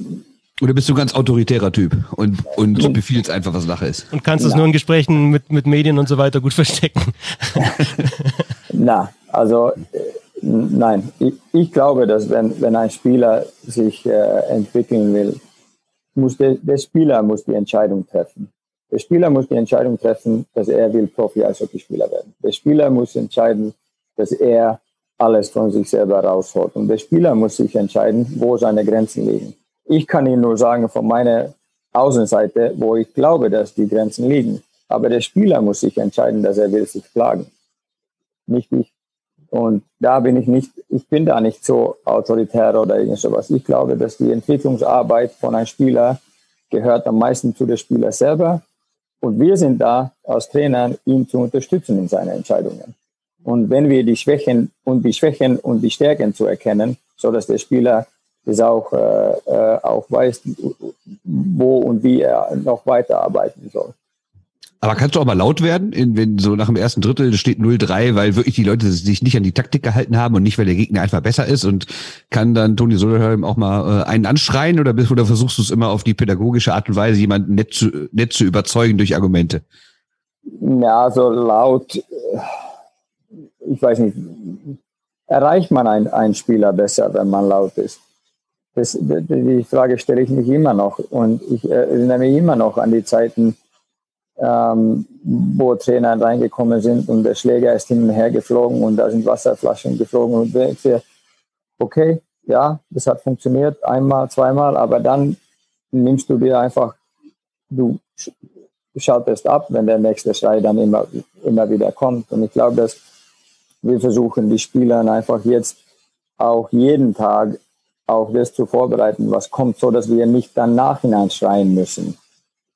[0.61, 4.13] oder bist du ein ganz autoritärer Typ und, und befiehlst einfach, was Sache ist?
[4.13, 7.13] Und kannst es nur in Gesprächen mit, mit Medien und so weiter gut verstecken?
[8.71, 9.79] Na, also äh,
[10.41, 11.11] nein.
[11.17, 15.41] Ich, ich, glaube, dass wenn, wenn ein Spieler sich äh, entwickeln will,
[16.13, 18.51] muss der, der Spieler muss die Entscheidung treffen.
[18.91, 22.35] Der Spieler muss die Entscheidung treffen, dass er will Profi-Eishockeyspieler werden.
[22.43, 23.73] Der Spieler muss entscheiden,
[24.15, 24.79] dass er
[25.21, 26.75] alles von sich selber rausholt.
[26.75, 29.53] Und der Spieler muss sich entscheiden, wo seine Grenzen liegen.
[29.85, 31.53] Ich kann Ihnen nur sagen von meiner
[31.93, 34.63] Außenseite, wo ich glaube, dass die Grenzen liegen.
[34.87, 37.45] Aber der Spieler muss sich entscheiden, dass er will sich schlagen.
[38.47, 38.91] Nicht ich.
[39.49, 43.49] Und da bin ich nicht, ich bin da nicht so autoritär oder irgend sowas.
[43.49, 46.19] Ich glaube, dass die Entwicklungsarbeit von einem Spieler
[46.69, 48.61] gehört am meisten zu der Spieler selber.
[49.19, 52.95] Und wir sind da als Trainer, ihn zu unterstützen in seinen Entscheidungen.
[53.43, 57.47] Und wenn wir die Schwächen und die Schwächen und die Stärken zu erkennen, so dass
[57.47, 58.07] der Spieler
[58.45, 60.41] das auch, äh, äh, auch weiß,
[61.23, 63.93] wo und wie er noch weiterarbeiten soll.
[64.83, 67.59] Aber kannst du auch mal laut werden, in, wenn so nach dem ersten Drittel steht
[67.59, 70.65] 0-3, weil wirklich die Leute sich nicht an die Taktik gehalten haben und nicht, weil
[70.65, 71.85] der Gegner einfach besser ist und
[72.31, 75.69] kann dann Toni Soderholm auch mal äh, einen anschreien oder, bist, oder versuchst du es
[75.69, 79.61] immer auf die pädagogische Art und Weise, jemanden nett zu, nett zu überzeugen durch Argumente?
[80.59, 82.01] Ja, so laut, äh,
[83.71, 84.17] ich weiß nicht,
[85.27, 87.99] erreicht man einen Spieler besser, wenn man laut ist?
[88.73, 90.99] Das, die Frage stelle ich mich immer noch.
[90.99, 93.57] Und ich erinnere mich immer noch an die Zeiten,
[94.37, 99.09] ähm, wo Trainer reingekommen sind und der Schläger ist hin und her geflogen und da
[99.09, 100.35] sind Wasserflaschen geflogen.
[100.35, 101.01] Und sehe,
[101.79, 105.37] okay, ja, das hat funktioniert, einmal, zweimal, aber dann
[105.91, 106.95] nimmst du dir einfach,
[107.69, 107.99] du
[108.95, 111.07] schaltest ab, wenn der nächste Schrei dann immer,
[111.43, 112.31] immer wieder kommt.
[112.31, 113.10] Und ich glaube, dass
[113.81, 115.77] wir versuchen, die Spieler einfach jetzt
[116.37, 117.59] auch jeden Tag
[118.07, 122.17] auf das zu vorbereiten, was kommt, so dass wir nicht dann nachhinein schreien müssen.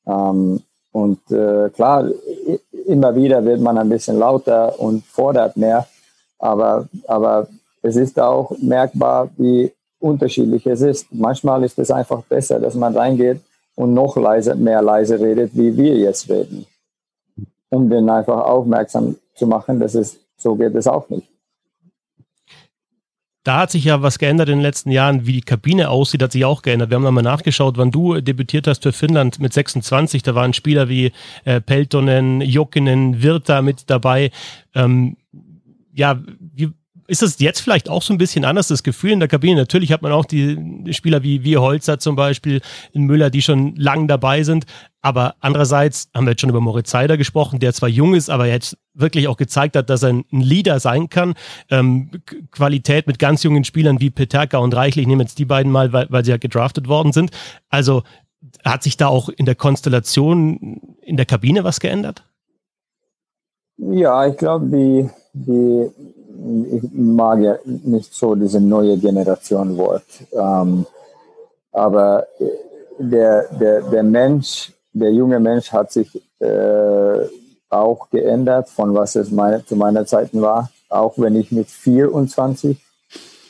[0.07, 2.09] Ähm, und äh, klar,
[2.87, 5.85] immer wieder wird man ein bisschen lauter und fordert mehr,
[6.39, 7.47] aber, aber
[7.81, 11.07] es ist auch merkbar, wie unterschiedlich es ist.
[11.11, 13.41] Manchmal ist es einfach besser, dass man reingeht
[13.75, 16.65] und noch leise, mehr leise redet, wie wir jetzt reden,
[17.69, 21.29] um den einfach aufmerksam zu machen, dass es so geht es auch nicht.
[23.45, 25.27] Da hat sich ja was geändert in den letzten Jahren.
[25.27, 26.89] Wie die Kabine aussieht, hat sich auch geändert.
[26.89, 30.23] Wir haben nochmal nachgeschaut, wann du debütiert hast für Finnland mit 26.
[30.23, 31.11] Da waren Spieler wie
[31.43, 34.31] äh, Peltonen, Jokinen, Virta mit dabei.
[34.73, 35.17] Ähm,
[35.93, 36.19] ja,
[37.07, 39.55] ist das jetzt vielleicht auch so ein bisschen anders, das Gefühl in der Kabine?
[39.55, 40.57] Natürlich hat man auch die
[40.91, 42.61] Spieler wie, wie Holzer zum Beispiel,
[42.93, 44.65] in Müller, die schon lang dabei sind.
[45.01, 48.47] Aber andererseits haben wir jetzt schon über Moritz Seider gesprochen, der zwar jung ist, aber
[48.47, 51.35] jetzt wirklich auch gezeigt hat, dass er ein Leader sein kann.
[51.69, 52.09] Ähm,
[52.51, 55.93] Qualität mit ganz jungen Spielern wie Peterka und Reichlich, ich nehme jetzt die beiden mal,
[55.93, 57.29] weil, weil sie ja gedraftet worden sind.
[57.69, 58.01] Also
[58.63, 62.23] hat sich da auch in der Konstellation in der Kabine was geändert?
[63.77, 65.91] Ja, ich glaube, die, die
[66.71, 70.03] ich mag ja nicht so diese neue Generation Wort.
[70.31, 70.85] Ähm,
[71.71, 72.27] aber
[72.97, 77.19] der, der, der Mensch, der junge Mensch hat sich äh,
[77.69, 80.69] auch geändert von was es meine, zu meiner Zeiten war.
[80.89, 82.77] Auch wenn ich mit 24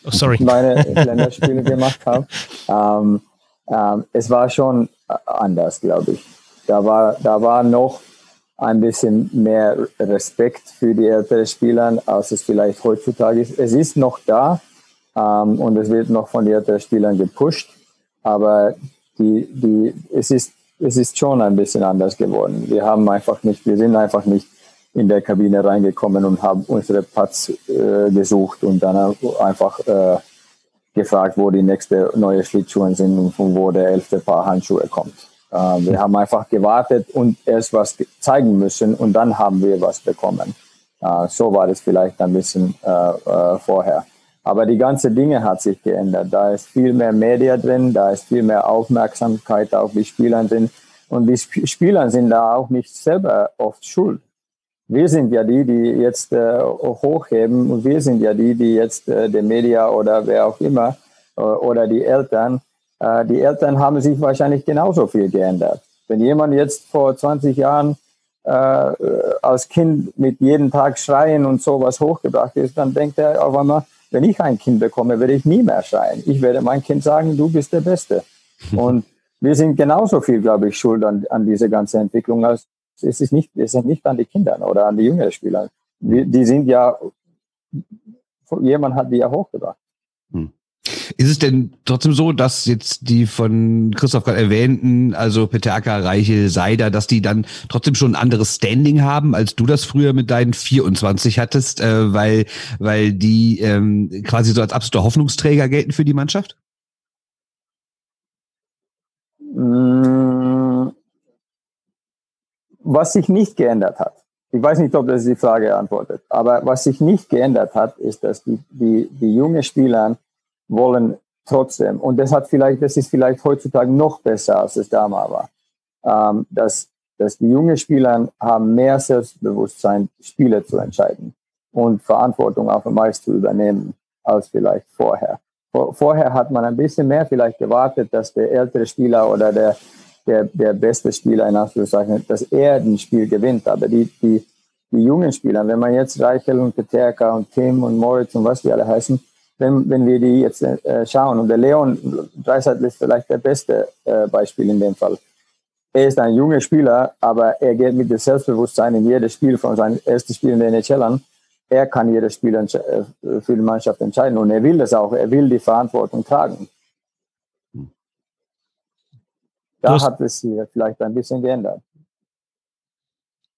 [0.05, 0.37] oh, sorry.
[0.41, 2.27] meine Länderspiele gemacht habe.
[2.67, 3.21] Ähm,
[3.67, 4.89] ähm, es war schon
[5.25, 6.25] anders, glaube ich.
[6.67, 8.01] Da war, da war noch
[8.57, 13.59] ein bisschen mehr Respekt für die älteren Spieler, als es vielleicht heutzutage ist.
[13.59, 14.61] Es ist noch da
[15.15, 17.69] ähm, und es wird noch von den älteren Spielern gepusht.
[18.23, 18.75] aber
[19.17, 22.65] die, die, es ist, es ist schon ein bisschen anders geworden.
[22.67, 24.47] Wir haben einfach nicht, wir sind einfach nicht
[24.93, 30.17] in der Kabine reingekommen und haben unsere Pads äh, gesucht und dann einfach äh,
[30.93, 35.27] gefragt, wo die nächste neue Schlittschuhe sind und von wo der elfte Paar Handschuhe kommt.
[35.55, 39.99] Äh, wir haben einfach gewartet und erst was zeigen müssen und dann haben wir was
[39.99, 40.55] bekommen.
[41.01, 44.05] Äh, so war das vielleicht ein bisschen äh, vorher.
[44.43, 46.27] Aber die ganze Dinge hat sich geändert.
[46.31, 50.69] Da ist viel mehr Media drin, da ist viel mehr Aufmerksamkeit auf die Spieler drin.
[51.09, 54.21] Und die Sp Spieler sind da auch nicht selber oft schuld
[54.87, 59.07] wir sind ja die, die jetzt äh, hochheben und wir sind ja die, die jetzt
[59.07, 60.97] äh, der Media oder wer auch immer
[61.37, 62.61] äh, oder die Eltern,
[62.99, 65.81] äh, die Eltern haben sich wahrscheinlich genauso viel geändert.
[66.07, 67.97] Wenn jemand jetzt vor 20 Jahren
[68.43, 68.51] äh,
[69.41, 73.85] als Kind mit jedem Tag schreien und sowas hochgebracht ist, dann denkt er auf einmal,
[74.11, 76.23] wenn ich ein Kind bekomme, werde ich nie mehr schreien.
[76.25, 78.23] Ich werde mein Kind sagen, du bist der Beste.
[78.75, 79.05] Und
[79.41, 82.67] wir sind genauso viel, glaube ich, schuld an, an diese ganze Entwicklung als
[83.01, 85.69] es ist nicht, es sind nicht an die Kinder oder an die jüngeren Spieler.
[85.99, 86.97] Die, die sind ja,
[88.61, 89.77] jemand hat die ja hochgebracht.
[91.17, 96.49] Ist es denn trotzdem so, dass jetzt die von Christoph gerade erwähnten, also Peterka, Reichel,
[96.49, 100.29] Seider, dass die dann trotzdem schon ein anderes Standing haben, als du das früher mit
[100.29, 102.45] deinen 24 hattest, äh, weil,
[102.79, 106.57] weil die ähm, quasi so als absoluter Hoffnungsträger gelten für die Mannschaft?
[109.39, 110.55] Mmh
[112.85, 114.13] was sich nicht geändert hat,
[114.51, 118.23] ich weiß nicht, ob das die Frage antwortet, aber was sich nicht geändert hat, ist,
[118.23, 120.17] dass die, die, die jungen Spieler
[120.67, 125.31] wollen trotzdem, und das hat vielleicht, das ist vielleicht heutzutage noch besser, als es damals
[125.31, 125.49] war,
[126.03, 131.33] ähm, dass, dass die jungen Spieler haben mehr Selbstbewusstsein, Spiele zu entscheiden
[131.71, 135.39] und Verantwortung auf dem Eis zu übernehmen, als vielleicht vorher.
[135.91, 139.75] Vorher hat man ein bisschen mehr vielleicht gewartet, dass der ältere Spieler oder der
[140.25, 143.67] der, der beste Spieler in Anführungszeichen, dass er ein Spiel gewinnt.
[143.67, 144.45] Aber die, die,
[144.91, 148.61] die jungen Spieler, wenn man jetzt Reichel und Peterka und Tim und Moritz und was
[148.61, 149.19] die alle heißen,
[149.57, 153.87] wenn, wenn wir die jetzt äh, schauen, und der Leon Dreisat ist vielleicht der beste
[154.03, 155.17] äh, Beispiel in dem Fall.
[155.93, 159.77] Er ist ein junger Spieler, aber er geht mit dem Selbstbewusstsein in jedes Spiel von
[159.77, 161.23] seinem ersten Spiel in der NHL an.
[161.69, 165.13] Er kann jedes Spiel äh, für die Mannschaft entscheiden und er will das auch.
[165.13, 166.67] Er will die Verantwortung tragen.
[169.85, 171.81] da hast, hat es sich vielleicht ein bisschen geändert.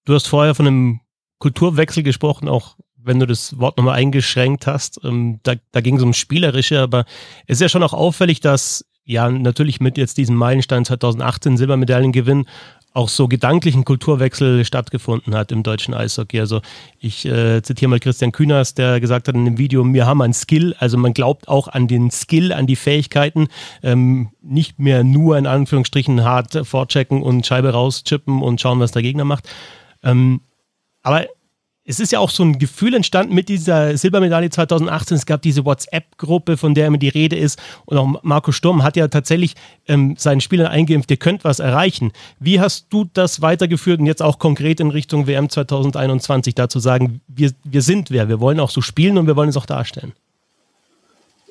[0.04, 1.00] Du hast vorher von einem
[1.38, 2.76] Kulturwechsel gesprochen, auch
[3.08, 5.00] wenn du das Wort nochmal eingeschränkt hast.
[5.02, 7.04] Ähm, da, da ging es um Spielerische, aber
[7.46, 12.46] es ist ja schon auch auffällig, dass ja natürlich mit jetzt diesem Meilenstein 2018 Silbermedaillengewinn
[12.92, 16.40] auch so gedanklichen Kulturwechsel stattgefunden hat im deutschen Eishockey.
[16.40, 16.60] Also
[16.98, 20.32] ich äh, zitiere mal Christian Kühners, der gesagt hat in dem Video, wir haben ein
[20.32, 23.48] Skill, also man glaubt auch an den Skill, an die Fähigkeiten,
[23.82, 29.02] ähm, nicht mehr nur in Anführungsstrichen hart vorchecken und Scheibe rauschippen und schauen, was der
[29.02, 29.48] Gegner macht.
[30.02, 30.40] Ähm,
[31.02, 31.26] aber
[31.88, 35.16] es ist ja auch so ein Gefühl entstanden mit dieser Silbermedaille 2018.
[35.16, 37.58] Es gab diese WhatsApp-Gruppe, von der immer die Rede ist.
[37.86, 39.54] Und auch Marco Sturm hat ja tatsächlich
[39.88, 42.12] ähm, seinen Spielern eingeimpft, ihr könnt was erreichen.
[42.40, 47.22] Wie hast du das weitergeführt und jetzt auch konkret in Richtung WM 2021 dazu sagen,
[47.26, 50.12] wir, wir sind wer, wir wollen auch so spielen und wir wollen es auch darstellen?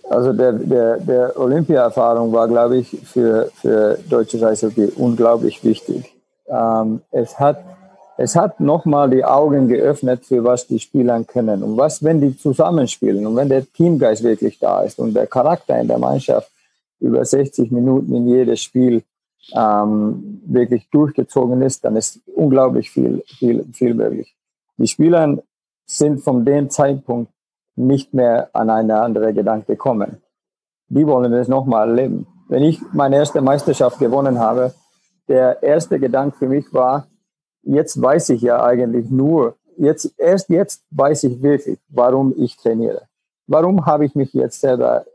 [0.08, 6.14] Also der, der, der Olympia-Erfahrung war, glaube ich, für, für deutsches Eishockey unglaublich wichtig.
[6.48, 7.58] Ähm, es hat
[8.18, 12.36] es hat nochmal die Augen geöffnet, für was die Spieler können und was, wenn die
[12.36, 16.52] zusammenspielen und wenn der Teamgeist wirklich da ist und der Charakter in der Mannschaft
[17.00, 19.04] über 60 Minuten in jedes Spiel
[19.56, 24.36] ähm, wirklich durchgezogen ist, dann ist unglaublich viel, viel, viel möglich.
[24.78, 25.38] Die Spieler
[25.86, 27.32] sind von dem Zeitpunkt
[27.76, 30.18] nicht mehr an eine andere Gedanke gekommen.
[30.90, 32.26] Die wollen es nochmal erleben.
[32.50, 34.74] Wenn ich meine erste Meisterschaft gewonnen habe,
[35.28, 37.08] der erste Gedanke für mich war,
[37.68, 43.04] jetzt weiß ich ja eigentlich nur, jetzt, erst jetzt weiß ich wirklich, warum ich trainiere.
[43.48, 45.06] Warum habe ich mich jetzt selber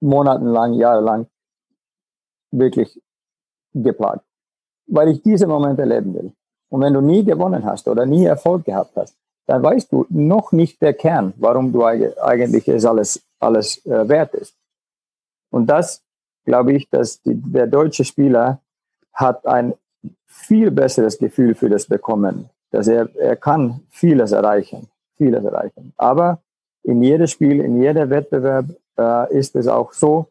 [0.00, 1.26] monatelang, jahrelang
[2.50, 3.00] wirklich
[3.74, 4.24] geplagt?
[4.86, 6.32] Weil ich diese Momente erleben will.
[6.70, 10.52] Und wenn du nie gewonnen hast oder nie Erfolg gehabt hast, dann weißt du noch
[10.52, 14.54] nicht der Kern, warum du eigentlich es alles, alles äh, wert ist.
[15.50, 16.02] Und das
[16.44, 18.60] glaube ich, dass die, der deutsche Spieler
[19.12, 19.74] hat ein
[20.26, 25.92] viel besseres Gefühl für das bekommen, dass er, er kann vieles erreichen, vieles erreichen.
[25.96, 26.40] Aber
[26.82, 28.66] in jedem Spiel, in jedem Wettbewerb
[28.98, 30.28] äh, ist es auch so,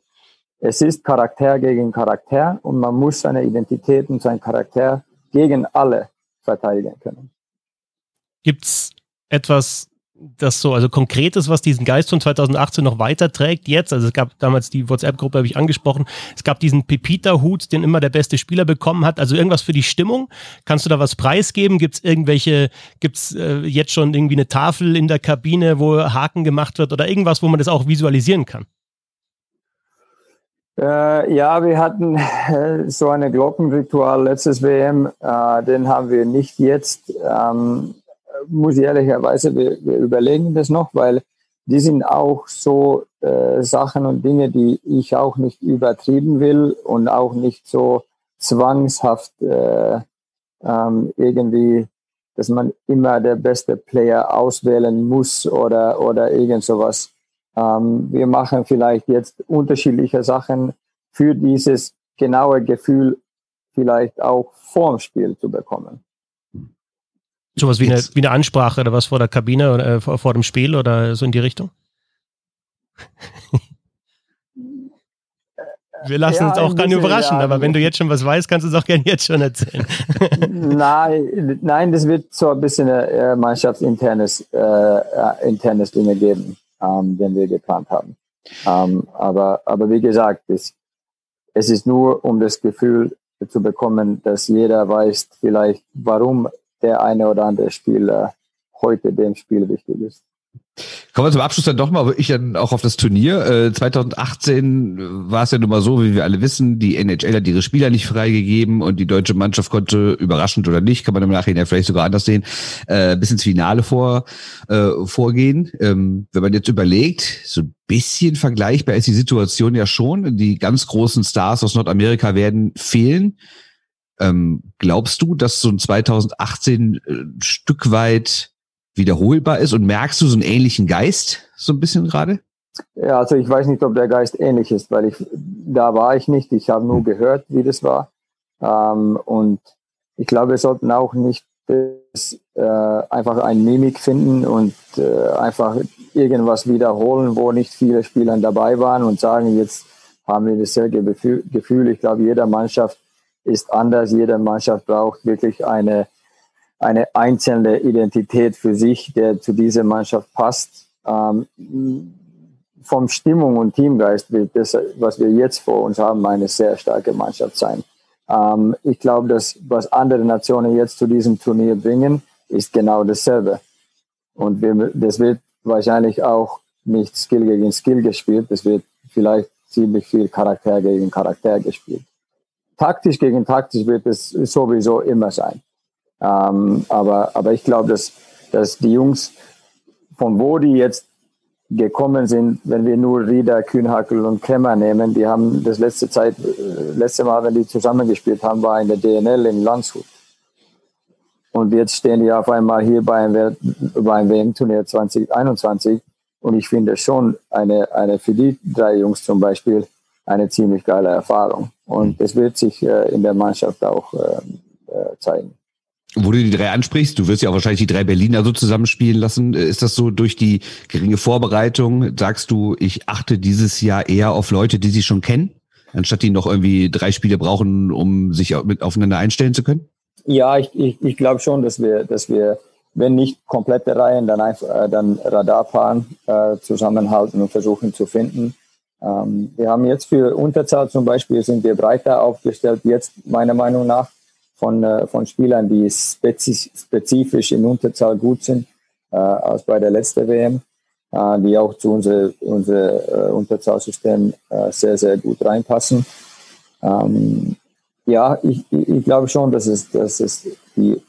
[0.60, 6.10] es ist Charakter gegen Charakter und man muss seine Identität und sein Charakter gegen alle
[6.44, 7.32] verteidigen können.
[8.44, 8.92] Gibt es
[9.30, 9.90] etwas,
[10.38, 13.94] das so, also konkretes, was diesen Geist von 2018 noch weiterträgt jetzt?
[13.94, 16.06] Also es gab damals die WhatsApp-Gruppe, habe ich angesprochen.
[16.36, 19.20] Es gab diesen Pepita-Hut, den immer der beste Spieler bekommen hat.
[19.20, 20.30] Also irgendwas für die Stimmung.
[20.66, 21.78] Kannst du da was preisgeben?
[21.80, 26.00] Gibt es irgendwelche, gibt es äh, jetzt schon irgendwie eine Tafel in der Kabine, wo
[26.00, 28.66] Haken gemacht wird oder irgendwas, wo man das auch visualisieren kann?
[30.80, 35.10] Äh, ja, wir hatten äh, so ein Glockenritual letztes WM.
[35.20, 37.14] Äh, den haben wir nicht jetzt.
[37.24, 37.96] Ähm,
[38.48, 41.22] muss ich ehrlicherweise, wir, wir, überlegen das noch, weil
[41.66, 47.08] die sind auch so äh, Sachen und Dinge, die ich auch nicht übertrieben will und
[47.08, 48.04] auch nicht so
[48.38, 50.00] zwangshaft äh,
[50.64, 51.88] ähm, irgendwie,
[52.36, 57.12] dass man immer der beste Player auswählen muss oder, oder irgend sowas.
[57.56, 60.74] Ähm, wir machen vielleicht jetzt unterschiedliche Sachen
[61.12, 63.20] für dieses genaue Gefühl
[63.74, 66.04] vielleicht auch vorm Spiel zu bekommen.
[67.56, 70.34] Sowas wie eine, wie eine Ansprache oder was vor der Kabine oder äh, vor, vor,
[70.34, 71.70] dem Spiel oder so in die Richtung?
[76.08, 77.44] Wir lassen ja, uns auch gerne überraschen, ja.
[77.44, 79.86] aber wenn du jetzt schon was weißt, kannst du es auch gerne jetzt schon erzählen.
[80.50, 87.18] nein, nein, das wird so ein bisschen äh, mannschaftsinternes äh, äh, internes Dinge geben, ähm,
[87.18, 88.16] den wir geplant haben.
[88.66, 90.74] Ähm, aber, aber wie gesagt, es,
[91.54, 93.16] es ist nur, um das Gefühl
[93.48, 96.48] zu bekommen, dass jeder weiß vielleicht, warum
[96.82, 98.34] der eine oder andere Spieler
[98.82, 100.24] heute dem Spiel wichtig ist.
[101.14, 103.46] Kommen wir zum Abschluss dann doch mal ich dann auch auf das Turnier.
[103.46, 107.48] Äh, 2018 war es ja nun mal so, wie wir alle wissen, die NHL hat
[107.48, 111.30] ihre Spieler nicht freigegeben und die deutsche Mannschaft konnte, überraschend oder nicht, kann man im
[111.30, 112.46] Nachhinein vielleicht sogar anders sehen,
[112.88, 114.24] äh, bis ins Finale vor,
[114.70, 115.70] äh, vorgehen.
[115.82, 120.38] Ähm, wenn man jetzt überlegt, so ein bisschen vergleichbar ist die Situation ja schon.
[120.38, 123.38] Die ganz großen Stars aus Nordamerika werden fehlen.
[124.22, 128.52] Ähm, glaubst du, dass so ein 2018 äh, ein Stück weit
[128.96, 132.40] wiederholbar ist und merkst du so einen ähnlichen Geist so ein bisschen gerade?
[132.96, 136.28] Ja, also ich weiß nicht, ob der Geist ähnlich ist, weil ich da war ich
[136.28, 136.52] nicht.
[136.54, 137.04] Ich habe nur hm.
[137.04, 138.12] gehört, wie das war.
[138.62, 139.60] Ähm, und
[140.18, 145.78] ich glaube, wir sollten auch nicht das, äh, einfach ein Mimik finden und äh, einfach
[146.14, 149.86] irgendwas wiederholen, wo nicht viele Spieler dabei waren und sagen, jetzt
[150.28, 151.88] haben wir dasselbe Gefühl.
[151.90, 152.98] Ich glaube, jeder Mannschaft
[153.44, 154.12] ist anders.
[154.12, 156.08] Jede Mannschaft braucht wirklich eine
[156.82, 160.88] eine einzelne Identität für sich, der zu dieser Mannschaft passt.
[161.06, 161.48] Ähm,
[162.84, 167.14] vom Stimmung und Teamgeist wird das, was wir jetzt vor uns haben, eine sehr starke
[167.14, 167.84] Mannschaft sein.
[168.28, 173.60] Ähm, ich glaube, dass was andere Nationen jetzt zu diesem Turnier bringen, ist genau dasselbe.
[174.34, 180.08] Und wir, das wird wahrscheinlich auch nicht Skill gegen Skill gespielt, es wird vielleicht ziemlich
[180.08, 182.02] viel Charakter gegen Charakter gespielt.
[182.82, 185.62] Taktisch gegen taktisch wird es sowieso immer sein.
[186.20, 188.12] Ähm, aber, aber ich glaube, dass,
[188.52, 189.34] dass die Jungs,
[190.18, 191.06] von wo die jetzt
[191.70, 196.40] gekommen sind, wenn wir nur Rieder, Kühnhackel und Kemmer nehmen, die haben das letzte Zeit,
[196.40, 200.06] äh, letzte Mal, wenn die zusammengespielt haben, war in der DNL in Landshut.
[201.52, 203.56] Und jetzt stehen die auf einmal hier beim,
[203.94, 206.02] beim WM-Turnier 2021.
[206.40, 209.86] Und ich finde schon eine, eine für die drei Jungs zum Beispiel
[210.26, 211.72] eine ziemlich geile Erfahrung.
[211.86, 214.42] Und es wird sich äh, in der Mannschaft auch äh,
[214.92, 215.56] äh zeigen.
[216.16, 219.18] Wo du die drei ansprichst, du wirst ja auch wahrscheinlich die drei Berliner so zusammenspielen
[219.18, 219.54] lassen.
[219.54, 222.18] Äh, ist das so durch die geringe Vorbereitung?
[222.18, 225.52] Sagst du, ich achte dieses Jahr eher auf Leute, die sie schon kennen,
[225.94, 229.88] anstatt die noch irgendwie drei Spiele brauchen, um sich mit aufeinander einstellen zu können?
[230.26, 232.60] Ja, ich, ich, ich glaube schon, dass wir, dass wir,
[232.94, 238.54] wenn nicht komplette Reihen, dann einfach äh, dann Radarpaaren äh, zusammenhalten und versuchen zu finden.
[239.02, 243.88] Ähm, wir haben jetzt für Unterzahl zum Beispiel sind wir breiter aufgestellt, jetzt meiner Meinung
[243.88, 244.10] nach
[244.56, 248.68] von, äh, von Spielern, die spezifisch in Unterzahl gut sind,
[249.12, 250.62] äh, als bei der letzten WM,
[251.12, 256.06] äh, die auch zu unser, unser äh, Unterzahlsystem äh, sehr, sehr gut reinpassen.
[256.84, 257.56] Ähm,
[258.06, 261.02] ja, ich, ich glaube schon, dass es, dass es die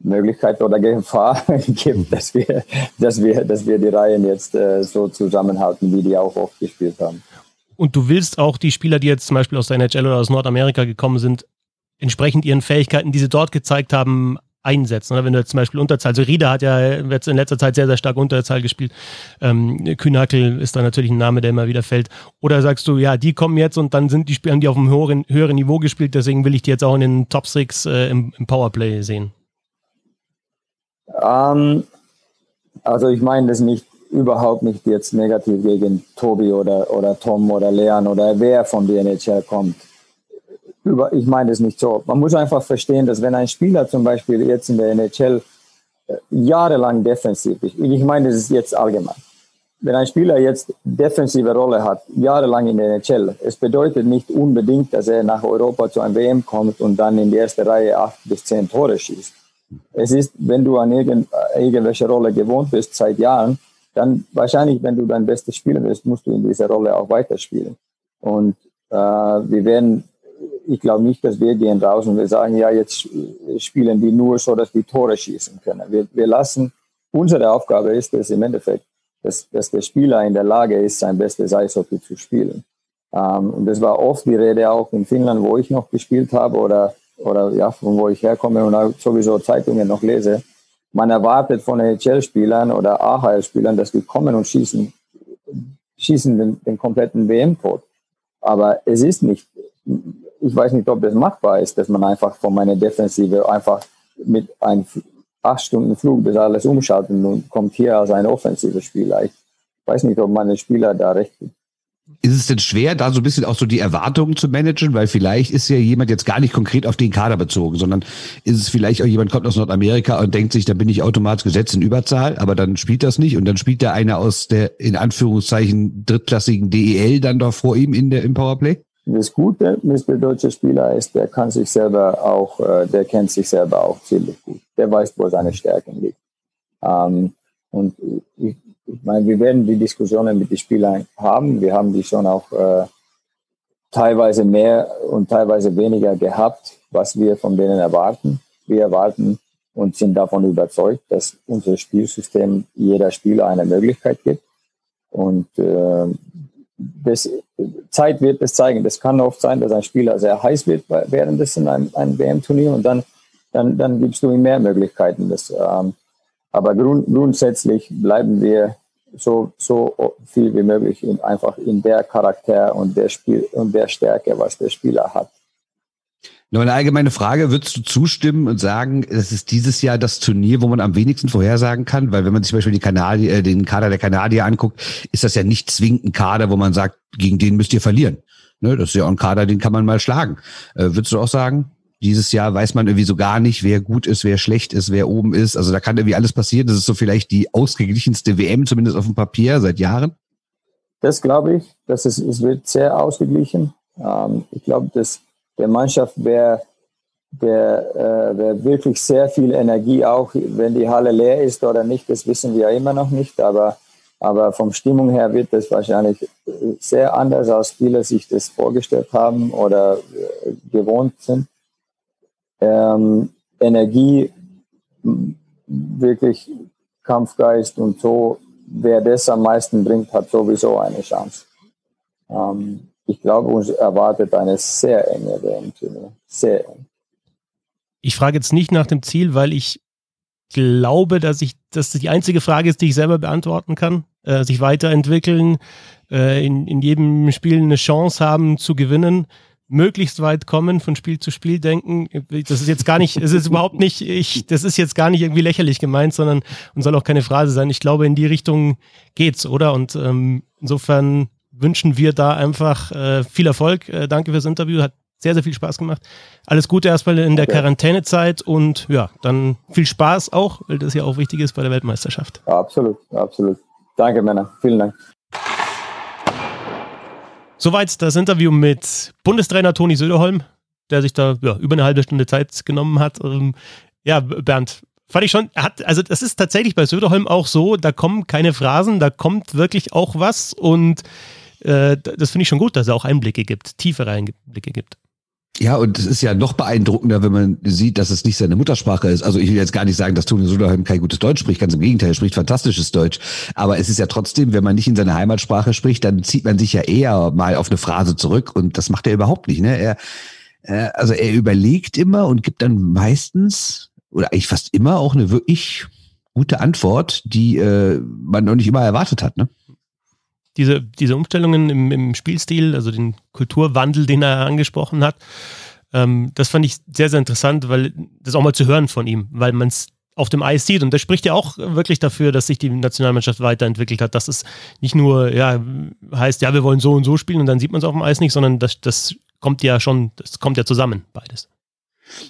[0.00, 2.64] Möglichkeit oder Gefahr gibt, dass wir,
[2.98, 6.96] dass wir, dass wir die Reihen jetzt äh, so zusammenhalten, wie die auch oft gespielt
[7.00, 7.22] haben.
[7.76, 10.30] Und du willst auch die Spieler, die jetzt zum Beispiel aus der NHL oder aus
[10.30, 11.46] Nordamerika gekommen sind,
[11.98, 15.12] entsprechend ihren Fähigkeiten, die sie dort gezeigt haben, einsetzen.
[15.12, 17.74] Oder wenn du jetzt zum Beispiel Unterzahl, also Rieder hat ja jetzt in letzter Zeit
[17.74, 18.92] sehr, sehr stark Unterzahl gespielt.
[19.40, 22.08] Ähm, Kühnhackel ist da natürlich ein Name, der immer wieder fällt.
[22.40, 24.88] Oder sagst du, ja, die kommen jetzt und dann sind die Spieler, die auf einem
[24.88, 28.08] höheren, höheren Niveau gespielt, deswegen will ich die jetzt auch in den Top Six äh,
[28.08, 29.32] im, im, Powerplay sehen?
[31.08, 31.84] Ähm,
[32.82, 37.72] also ich meine das nicht überhaupt nicht jetzt negativ gegen Tobi oder, oder Tom oder
[37.72, 39.74] Leon oder wer von der NHL kommt
[40.84, 42.02] über, ich meine das nicht so.
[42.06, 45.42] Man muss einfach verstehen, dass wenn ein Spieler zum Beispiel jetzt in der NHL
[46.06, 49.16] äh, jahrelang defensiv ist, ich meine, das ist jetzt allgemein.
[49.80, 54.94] Wenn ein Spieler jetzt defensive Rolle hat, jahrelang in der NHL, es bedeutet nicht unbedingt,
[54.94, 58.18] dass er nach Europa zu einem WM kommt und dann in die erste Reihe acht
[58.24, 59.32] bis zehn Tore schießt.
[59.92, 63.58] Es ist, wenn du an irgend, irgendwelche Rolle gewohnt bist seit Jahren,
[63.94, 67.76] dann wahrscheinlich, wenn du dein bestes Spieler bist, musst du in dieser Rolle auch weiterspielen.
[68.20, 68.56] Und
[68.90, 70.04] äh, wir werden,
[70.66, 73.08] ich glaube nicht, dass wir gehen raus und wir sagen, ja, jetzt
[73.58, 75.84] spielen die nur so, dass die Tore schießen können.
[75.88, 76.72] Wir, wir lassen,
[77.12, 78.84] unsere Aufgabe ist es im Endeffekt,
[79.22, 82.64] dass, dass der Spieler in der Lage ist, sein bestes Eishockey zu spielen.
[83.12, 86.58] Ähm, und das war oft die Rede auch in Finnland, wo ich noch gespielt habe
[86.58, 86.94] oder,
[87.24, 90.42] oder ja, von wo ich herkomme und sowieso Zeitungen noch lese
[90.94, 94.92] man erwartet von NHL-Spielern oder AHL-Spielern, dass die kommen und schießen,
[95.98, 97.82] schießen den, den kompletten WM-Tod.
[98.40, 99.46] Aber es ist nicht,
[100.40, 103.84] ich weiß nicht, ob das machbar ist, dass man einfach von meiner Defensive einfach
[104.24, 104.86] mit einem
[105.42, 109.24] acht Stunden Flug das alles umschaltet und kommt hier als ein offensives Spieler.
[109.24, 109.32] Ich
[109.86, 111.34] weiß nicht, ob meine Spieler da recht.
[112.20, 114.92] Ist es denn schwer, da so ein bisschen auch so die Erwartungen zu managen?
[114.92, 118.04] Weil vielleicht ist ja jemand jetzt gar nicht konkret auf den Kader bezogen, sondern
[118.44, 121.44] ist es vielleicht auch jemand kommt aus Nordamerika und denkt sich, da bin ich automatisch
[121.44, 124.78] gesetzt in Überzahl, aber dann spielt das nicht und dann spielt der einer aus der
[124.80, 128.82] in Anführungszeichen drittklassigen DEL dann doch vor ihm in der, im Powerplay?
[129.06, 133.30] Das Gute mit der deutsche Spieler ist, der kann sich selber auch, äh, der kennt
[133.30, 134.60] sich selber auch ziemlich gut.
[134.76, 136.16] Der weiß, wo seine Stärken liegen.
[136.82, 137.32] Ähm,
[137.70, 137.94] und
[138.36, 141.60] ich, ich meine, wir werden die Diskussionen mit den Spielern haben.
[141.60, 142.84] Wir haben die schon auch äh,
[143.90, 148.40] teilweise mehr und teilweise weniger gehabt, was wir von denen erwarten.
[148.66, 149.38] Wir erwarten
[149.74, 154.42] und sind davon überzeugt, dass unser Spielsystem jeder Spieler eine Möglichkeit gibt.
[155.10, 156.06] Und äh,
[156.76, 157.28] das,
[157.90, 158.82] Zeit wird es zeigen.
[158.82, 162.82] Das kann oft sein, dass ein Spieler sehr heiß wird währenddessen ein, ein WM-Turnier und
[162.82, 163.04] dann,
[163.52, 165.28] dann, dann gibst du ihm mehr Möglichkeiten.
[165.28, 165.94] Das, ähm,
[166.54, 168.76] aber grund, grundsätzlich bleiben wir
[169.16, 173.88] so, so viel wie möglich in, einfach in der Charakter und der Spiel und der
[173.88, 175.30] Stärke, was der Spieler hat.
[176.50, 180.62] Nur eine allgemeine Frage, würdest du zustimmen und sagen, es ist dieses Jahr das Turnier,
[180.62, 182.12] wo man am wenigsten vorhersagen kann?
[182.12, 184.80] Weil wenn man sich zum Beispiel die Kanadier, äh, den Kader der Kanadier anguckt,
[185.10, 188.18] ist das ja nicht zwingend ein Kader, wo man sagt, gegen den müsst ihr verlieren.
[188.60, 190.36] Ne, das ist ja auch ein Kader, den kann man mal schlagen.
[190.76, 194.06] Äh, würdest du auch sagen, dieses Jahr weiß man irgendwie so gar nicht, wer gut
[194.06, 195.56] ist, wer schlecht ist, wer oben ist.
[195.56, 196.66] Also da kann irgendwie alles passieren.
[196.66, 200.12] Das ist so vielleicht die ausgeglichenste WM, zumindest auf dem Papier, seit Jahren.
[201.00, 201.64] Das glaube ich.
[201.86, 203.72] Das ist, es wird sehr ausgeglichen.
[203.98, 205.20] Ähm, ich glaube, dass
[205.58, 206.62] der Mannschaft wäre
[207.30, 212.08] der, äh, wär wirklich sehr viel Energie, auch wenn die Halle leer ist oder nicht,
[212.08, 213.40] das wissen wir ja immer noch nicht.
[213.40, 213.76] Aber,
[214.20, 216.28] aber vom Stimmung her wird das wahrscheinlich
[216.78, 221.46] sehr anders, als viele sich das vorgestellt haben oder äh, gewohnt sind
[222.60, 223.30] ähm,
[223.60, 224.32] Energie,
[225.66, 226.50] wirklich
[227.02, 231.44] Kampfgeist und so, wer das am meisten bringt, hat sowieso eine Chance.
[232.28, 236.12] Ähm, ich glaube, uns erwartet eine sehr enge WM-Turnier.
[236.26, 236.86] Sehr eng.
[238.00, 239.80] Ich frage jetzt nicht nach dem Ziel, weil ich
[240.52, 244.04] glaube, dass ich, das die einzige Frage ist, die ich selber beantworten kann.
[244.22, 245.58] Äh, sich weiterentwickeln,
[246.10, 249.26] äh, in, in jedem Spiel eine Chance haben zu gewinnen
[249.68, 252.08] möglichst weit kommen, von Spiel zu Spiel denken.
[252.28, 255.22] Das ist jetzt gar nicht, es ist überhaupt nicht, ich, das ist jetzt gar nicht
[255.22, 256.42] irgendwie lächerlich gemeint, sondern
[256.74, 257.70] und soll auch keine Phrase sein.
[257.70, 258.76] Ich glaube, in die Richtung
[259.14, 259.72] geht's, oder?
[259.72, 263.88] Und ähm, insofern wünschen wir da einfach äh, viel Erfolg.
[263.88, 266.02] Äh, danke fürs Interview, hat sehr, sehr viel Spaß gemacht.
[266.46, 267.52] Alles Gute erstmal in der okay.
[267.52, 271.70] Quarantänezeit und ja, dann viel Spaß auch, weil das ja auch wichtig ist bei der
[271.70, 272.42] Weltmeisterschaft.
[272.46, 273.58] absolut, absolut.
[273.96, 274.50] Danke, Männer.
[274.60, 274.94] Vielen Dank.
[277.56, 280.42] Soweit das Interview mit Bundestrainer Toni Söderholm,
[280.90, 283.18] der sich da ja, über eine halbe Stunde Zeit genommen hat.
[283.22, 283.54] Ähm,
[284.02, 287.92] ja, Bernd, fand ich schon, hat, also das ist tatsächlich bei Söderholm auch so, da
[287.92, 291.02] kommen keine Phrasen, da kommt wirklich auch was und
[291.60, 294.96] äh, das finde ich schon gut, dass er auch Einblicke gibt, tiefere Einblicke gibt.
[295.60, 299.08] Ja, und es ist ja noch beeindruckender, wenn man sieht, dass es nicht seine Muttersprache
[299.08, 299.22] ist.
[299.22, 301.74] Also ich will jetzt gar nicht sagen, dass Toni Soderheim kein gutes Deutsch spricht, ganz
[301.74, 303.20] im Gegenteil, er spricht fantastisches Deutsch.
[303.54, 306.58] Aber es ist ja trotzdem, wenn man nicht in seiner Heimatsprache spricht, dann zieht man
[306.58, 309.60] sich ja eher mal auf eine Phrase zurück und das macht er überhaupt nicht.
[309.60, 309.78] Ne?
[309.78, 309.96] Er,
[310.62, 315.30] äh, also er überlegt immer und gibt dann meistens oder eigentlich fast immer auch eine
[315.30, 315.86] wirklich
[316.34, 319.36] gute Antwort, die äh, man noch nicht immer erwartet hat.
[319.36, 319.48] Ne?
[320.56, 325.16] Diese, diese Umstellungen im, im Spielstil, also den Kulturwandel, den er angesprochen hat,
[325.92, 329.28] ähm, das fand ich sehr, sehr interessant, weil das auch mal zu hören von ihm,
[329.30, 330.82] weil man es auf dem Eis sieht.
[330.82, 334.44] Und das spricht ja auch wirklich dafür, dass sich die Nationalmannschaft weiterentwickelt hat, dass es
[334.80, 335.62] nicht nur ja,
[336.14, 338.02] heißt, ja, wir wollen so und so spielen und dann sieht man es auf dem
[338.02, 341.48] Eis nicht, sondern das, das kommt ja schon, das kommt ja zusammen, beides.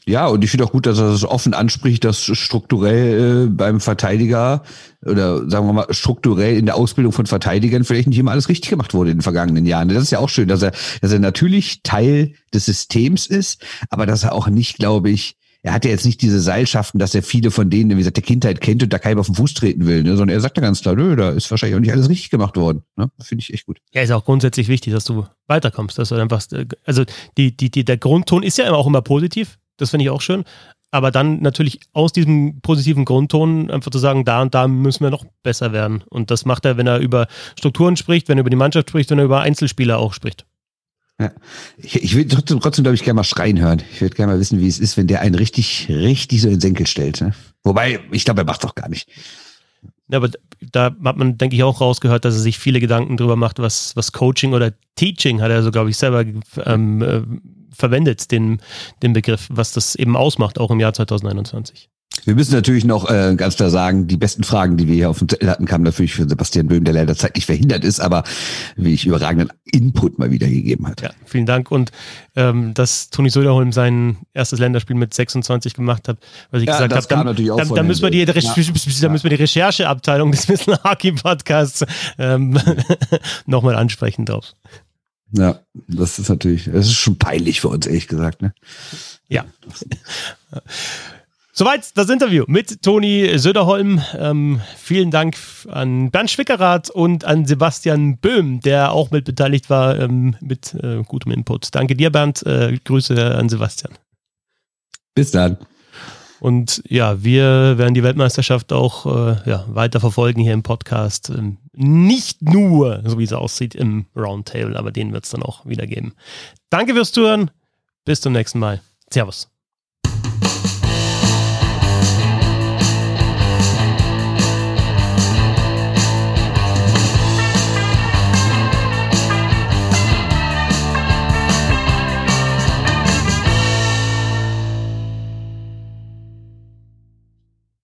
[0.07, 3.81] Ja, und ich finde auch gut, dass er das offen anspricht, dass strukturell äh, beim
[3.81, 4.63] Verteidiger
[5.05, 8.71] oder sagen wir mal strukturell in der Ausbildung von Verteidigern vielleicht nicht immer alles richtig
[8.71, 9.89] gemacht wurde in den vergangenen Jahren.
[9.89, 14.07] Das ist ja auch schön, dass er, dass er natürlich Teil des Systems ist, aber
[14.07, 17.23] dass er auch nicht, glaube ich, er hat ja jetzt nicht diese Seilschaften, dass er
[17.23, 19.87] viele von denen, wie gesagt, der Kindheit kennt und da keinem auf den Fuß treten
[19.87, 20.11] will, ne?
[20.11, 22.57] sondern er sagt ja ganz klar, nö, da ist wahrscheinlich auch nicht alles richtig gemacht
[22.59, 22.83] worden.
[22.97, 23.11] Ne?
[23.19, 23.79] Finde ich echt gut.
[23.95, 26.43] Ja, ist auch grundsätzlich wichtig, dass du weiterkommst, dass du einfach,
[26.85, 27.05] also
[27.39, 30.45] die, die, die, der Grundton ist ja auch immer positiv, das finde ich auch schön,
[30.95, 35.11] aber dann natürlich aus diesem positiven Grundton einfach zu sagen, da und da müssen wir
[35.11, 36.05] noch besser werden.
[36.09, 37.27] Und das macht er, wenn er über
[37.59, 40.47] Strukturen spricht, wenn er über die Mannschaft spricht, wenn er über Einzelspieler auch spricht.
[41.21, 41.33] Ja.
[41.79, 43.83] Ich, ich will trotzdem, trotzdem glaube ich, gerne mal schreien hören.
[43.93, 46.55] Ich würde gerne mal wissen, wie es ist, wenn der einen richtig, richtig so in
[46.55, 47.21] den Senkel stellt.
[47.21, 47.35] Ne?
[47.65, 49.09] Wobei, ich glaube, er macht doch gar nicht.
[50.09, 53.37] Ja, aber da hat man, denke ich, auch rausgehört, dass er sich viele Gedanken drüber
[53.37, 56.25] macht, was, was Coaching oder Teaching hat er so, glaube ich, selber
[56.65, 57.23] ähm, äh,
[57.77, 58.61] verwendet, den,
[59.03, 61.89] den Begriff, was das eben ausmacht, auch im Jahr 2021.
[62.25, 65.19] Wir müssen natürlich noch äh, ganz klar sagen, die besten Fragen, die wir hier auf
[65.19, 68.23] dem Zettel hatten, kamen natürlich für Sebastian Böhm, der leider zeitlich verhindert ist, aber
[68.77, 71.03] wie ich überragenden Input mal wieder gegeben hat.
[71.03, 71.71] Ja, vielen Dank.
[71.71, 71.91] Und
[72.37, 76.19] ähm, dass Toni Söderholm sein erstes Länderspiel mit 26 gemacht hat,
[76.51, 78.27] was ich ja, gesagt habe, dann, dann, dann, müssen wir die, ja.
[78.27, 81.85] dann müssen wir die Rechercheabteilung des Wissen Hockey Podcasts
[82.19, 82.59] ähm,
[83.47, 84.55] nochmal ansprechen drauf.
[85.37, 85.59] Ja,
[85.89, 88.41] das ist natürlich, das ist schon peinlich für uns, ehrlich gesagt.
[88.41, 88.55] Ne?
[89.29, 89.45] Ja.
[91.53, 94.01] Soweit das Interview mit Toni Söderholm.
[94.17, 95.37] Ähm, vielen Dank
[95.69, 101.03] an Bernd Schwickerath und an Sebastian Böhm, der auch mit beteiligt war ähm, mit äh,
[101.03, 101.75] gutem Input.
[101.75, 102.45] Danke dir, Bernd.
[102.47, 103.95] Äh, Grüße an Sebastian.
[105.15, 105.59] Bis dann.
[106.45, 111.31] Und ja, wir werden die Weltmeisterschaft auch äh, ja, weiter verfolgen hier im Podcast.
[111.31, 115.65] Ähm, nicht nur, so wie es aussieht, im Roundtable, aber den wird es dann auch
[115.65, 116.13] wieder geben.
[116.69, 117.51] Danke fürs Zuhören.
[118.05, 118.83] Bis zum nächsten Mal.
[119.11, 119.54] Servus.